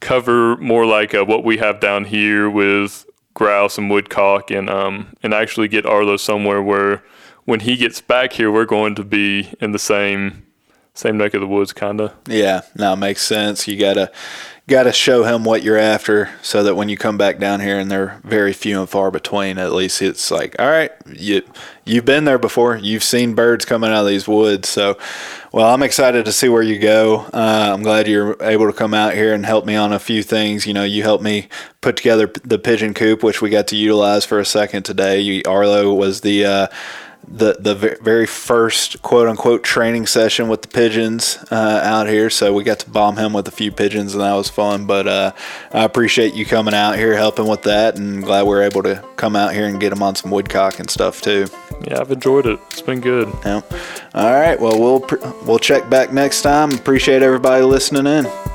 cover 0.00 0.56
more 0.56 0.86
like 0.86 1.14
uh, 1.14 1.24
what 1.24 1.44
we 1.44 1.58
have 1.58 1.80
down 1.80 2.06
here 2.06 2.50
with 2.50 3.06
grouse 3.34 3.78
and 3.78 3.90
woodcock, 3.90 4.50
and 4.50 4.68
um, 4.68 5.14
and 5.22 5.32
actually 5.32 5.68
get 5.68 5.86
Arlo 5.86 6.16
somewhere 6.16 6.62
where 6.62 7.02
when 7.44 7.60
he 7.60 7.76
gets 7.76 8.00
back 8.00 8.32
here, 8.32 8.50
we're 8.50 8.64
going 8.64 8.94
to 8.96 9.04
be 9.04 9.52
in 9.60 9.72
the 9.72 9.78
same 9.78 10.46
same 10.94 11.16
neck 11.18 11.34
of 11.34 11.40
the 11.40 11.46
woods, 11.46 11.72
kind 11.72 12.00
of. 12.00 12.12
Yeah, 12.26 12.62
now 12.74 12.94
makes 12.94 13.22
sense. 13.22 13.66
You 13.68 13.78
gotta 13.78 14.10
got 14.68 14.82
to 14.82 14.92
show 14.92 15.22
him 15.22 15.44
what 15.44 15.62
you're 15.62 15.78
after 15.78 16.28
so 16.42 16.64
that 16.64 16.74
when 16.74 16.88
you 16.88 16.96
come 16.96 17.16
back 17.16 17.38
down 17.38 17.60
here 17.60 17.78
and 17.78 17.88
they're 17.88 18.20
very 18.24 18.52
few 18.52 18.80
and 18.80 18.88
far 18.88 19.12
between 19.12 19.58
at 19.58 19.72
least 19.72 20.02
it's 20.02 20.28
like 20.30 20.56
all 20.58 20.68
right 20.68 20.90
you 21.06 21.40
you've 21.84 22.04
been 22.04 22.24
there 22.24 22.38
before. 22.38 22.76
You've 22.76 23.04
seen 23.04 23.36
birds 23.36 23.64
coming 23.64 23.90
out 23.90 24.00
of 24.00 24.08
these 24.08 24.26
woods. 24.26 24.68
So 24.68 24.98
well 25.52 25.72
i'm 25.72 25.84
excited 25.84 26.24
to 26.24 26.32
see 26.32 26.48
where 26.48 26.62
you 26.62 26.80
go. 26.80 27.20
Uh, 27.32 27.70
i'm 27.72 27.82
glad 27.84 28.08
you're 28.08 28.36
able 28.42 28.66
to 28.66 28.72
come 28.72 28.92
out 28.92 29.14
here 29.14 29.32
and 29.32 29.46
help 29.46 29.66
me 29.66 29.76
on 29.76 29.92
a 29.92 30.00
few 30.00 30.24
things. 30.24 30.66
You 30.66 30.74
know 30.74 30.84
you 30.84 31.04
helped 31.04 31.22
me 31.22 31.48
put 31.80 31.96
together 31.96 32.26
the 32.42 32.58
pigeon 32.58 32.92
coop 32.92 33.22
which 33.22 33.40
we 33.40 33.50
got 33.50 33.68
to 33.68 33.76
utilize 33.76 34.24
for 34.24 34.40
a 34.40 34.44
second 34.44 34.82
today. 34.82 35.20
You, 35.20 35.42
arlo 35.46 35.94
was 35.94 36.22
the 36.22 36.44
uh, 36.44 36.66
the 37.28 37.56
the 37.58 37.98
very 38.02 38.26
first 38.26 39.02
quote 39.02 39.28
unquote 39.28 39.64
training 39.64 40.06
session 40.06 40.48
with 40.48 40.62
the 40.62 40.68
pigeons 40.68 41.38
uh, 41.50 41.80
out 41.82 42.08
here. 42.08 42.30
So 42.30 42.52
we 42.54 42.64
got 42.64 42.78
to 42.80 42.90
bomb 42.90 43.16
him 43.16 43.32
with 43.32 43.48
a 43.48 43.50
few 43.50 43.72
pigeons, 43.72 44.14
and 44.14 44.22
that 44.22 44.34
was 44.34 44.48
fun. 44.48 44.86
But 44.86 45.08
uh, 45.08 45.32
I 45.72 45.84
appreciate 45.84 46.34
you 46.34 46.46
coming 46.46 46.74
out 46.74 46.96
here 46.96 47.14
helping 47.14 47.46
with 47.46 47.62
that, 47.62 47.96
and 47.96 48.22
glad 48.22 48.44
we 48.44 48.54
are 48.54 48.62
able 48.62 48.82
to 48.84 49.04
come 49.16 49.36
out 49.36 49.54
here 49.54 49.66
and 49.66 49.80
get 49.80 49.92
him 49.92 50.02
on 50.02 50.14
some 50.14 50.30
woodcock 50.30 50.78
and 50.78 50.88
stuff 50.88 51.20
too. 51.20 51.46
Yeah, 51.82 52.00
I've 52.00 52.10
enjoyed 52.10 52.46
it. 52.46 52.58
It's 52.70 52.82
been 52.82 53.00
good. 53.00 53.28
Yeah. 53.44 53.62
All 54.14 54.32
right. 54.32 54.58
Well, 54.58 54.80
we'll 54.80 55.06
we'll 55.44 55.58
check 55.58 55.88
back 55.90 56.12
next 56.12 56.42
time. 56.42 56.72
Appreciate 56.72 57.22
everybody 57.22 57.64
listening 57.64 58.06
in. 58.06 58.45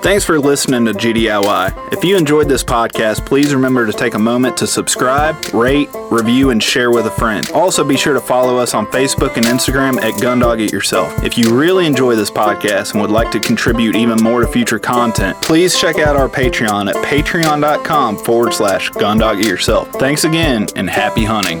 Thanks 0.00 0.24
for 0.24 0.38
listening 0.38 0.84
to 0.86 0.92
GDIY. 0.92 1.92
If 1.92 2.04
you 2.04 2.16
enjoyed 2.16 2.48
this 2.48 2.62
podcast, 2.64 3.26
please 3.26 3.54
remember 3.54 3.84
to 3.84 3.92
take 3.92 4.14
a 4.14 4.18
moment 4.18 4.56
to 4.58 4.66
subscribe, 4.66 5.36
rate, 5.52 5.90
review, 6.10 6.50
and 6.50 6.62
share 6.62 6.90
with 6.90 7.06
a 7.06 7.10
friend. 7.10 7.50
Also, 7.52 7.84
be 7.84 7.96
sure 7.96 8.14
to 8.14 8.20
follow 8.20 8.56
us 8.58 8.74
on 8.74 8.86
Facebook 8.86 9.36
and 9.36 9.44
Instagram 9.44 10.00
at 10.00 10.14
Gundog 10.14 10.60
It 10.60 10.72
Yourself. 10.72 11.22
If 11.22 11.36
you 11.36 11.58
really 11.58 11.84
enjoy 11.84 12.14
this 12.14 12.30
podcast 12.30 12.92
and 12.92 13.02
would 13.02 13.10
like 13.10 13.30
to 13.32 13.40
contribute 13.40 13.96
even 13.96 14.22
more 14.22 14.40
to 14.40 14.46
future 14.46 14.78
content, 14.78 15.40
please 15.42 15.78
check 15.78 15.98
out 15.98 16.16
our 16.16 16.28
Patreon 16.28 16.88
at 16.88 16.96
patreon.com 17.04 18.16
forward 18.18 18.54
slash 18.54 18.90
Gundog 18.92 19.40
It 19.40 19.46
Yourself. 19.46 19.90
Thanks 19.94 20.24
again 20.24 20.66
and 20.76 20.88
happy 20.88 21.24
hunting. 21.24 21.60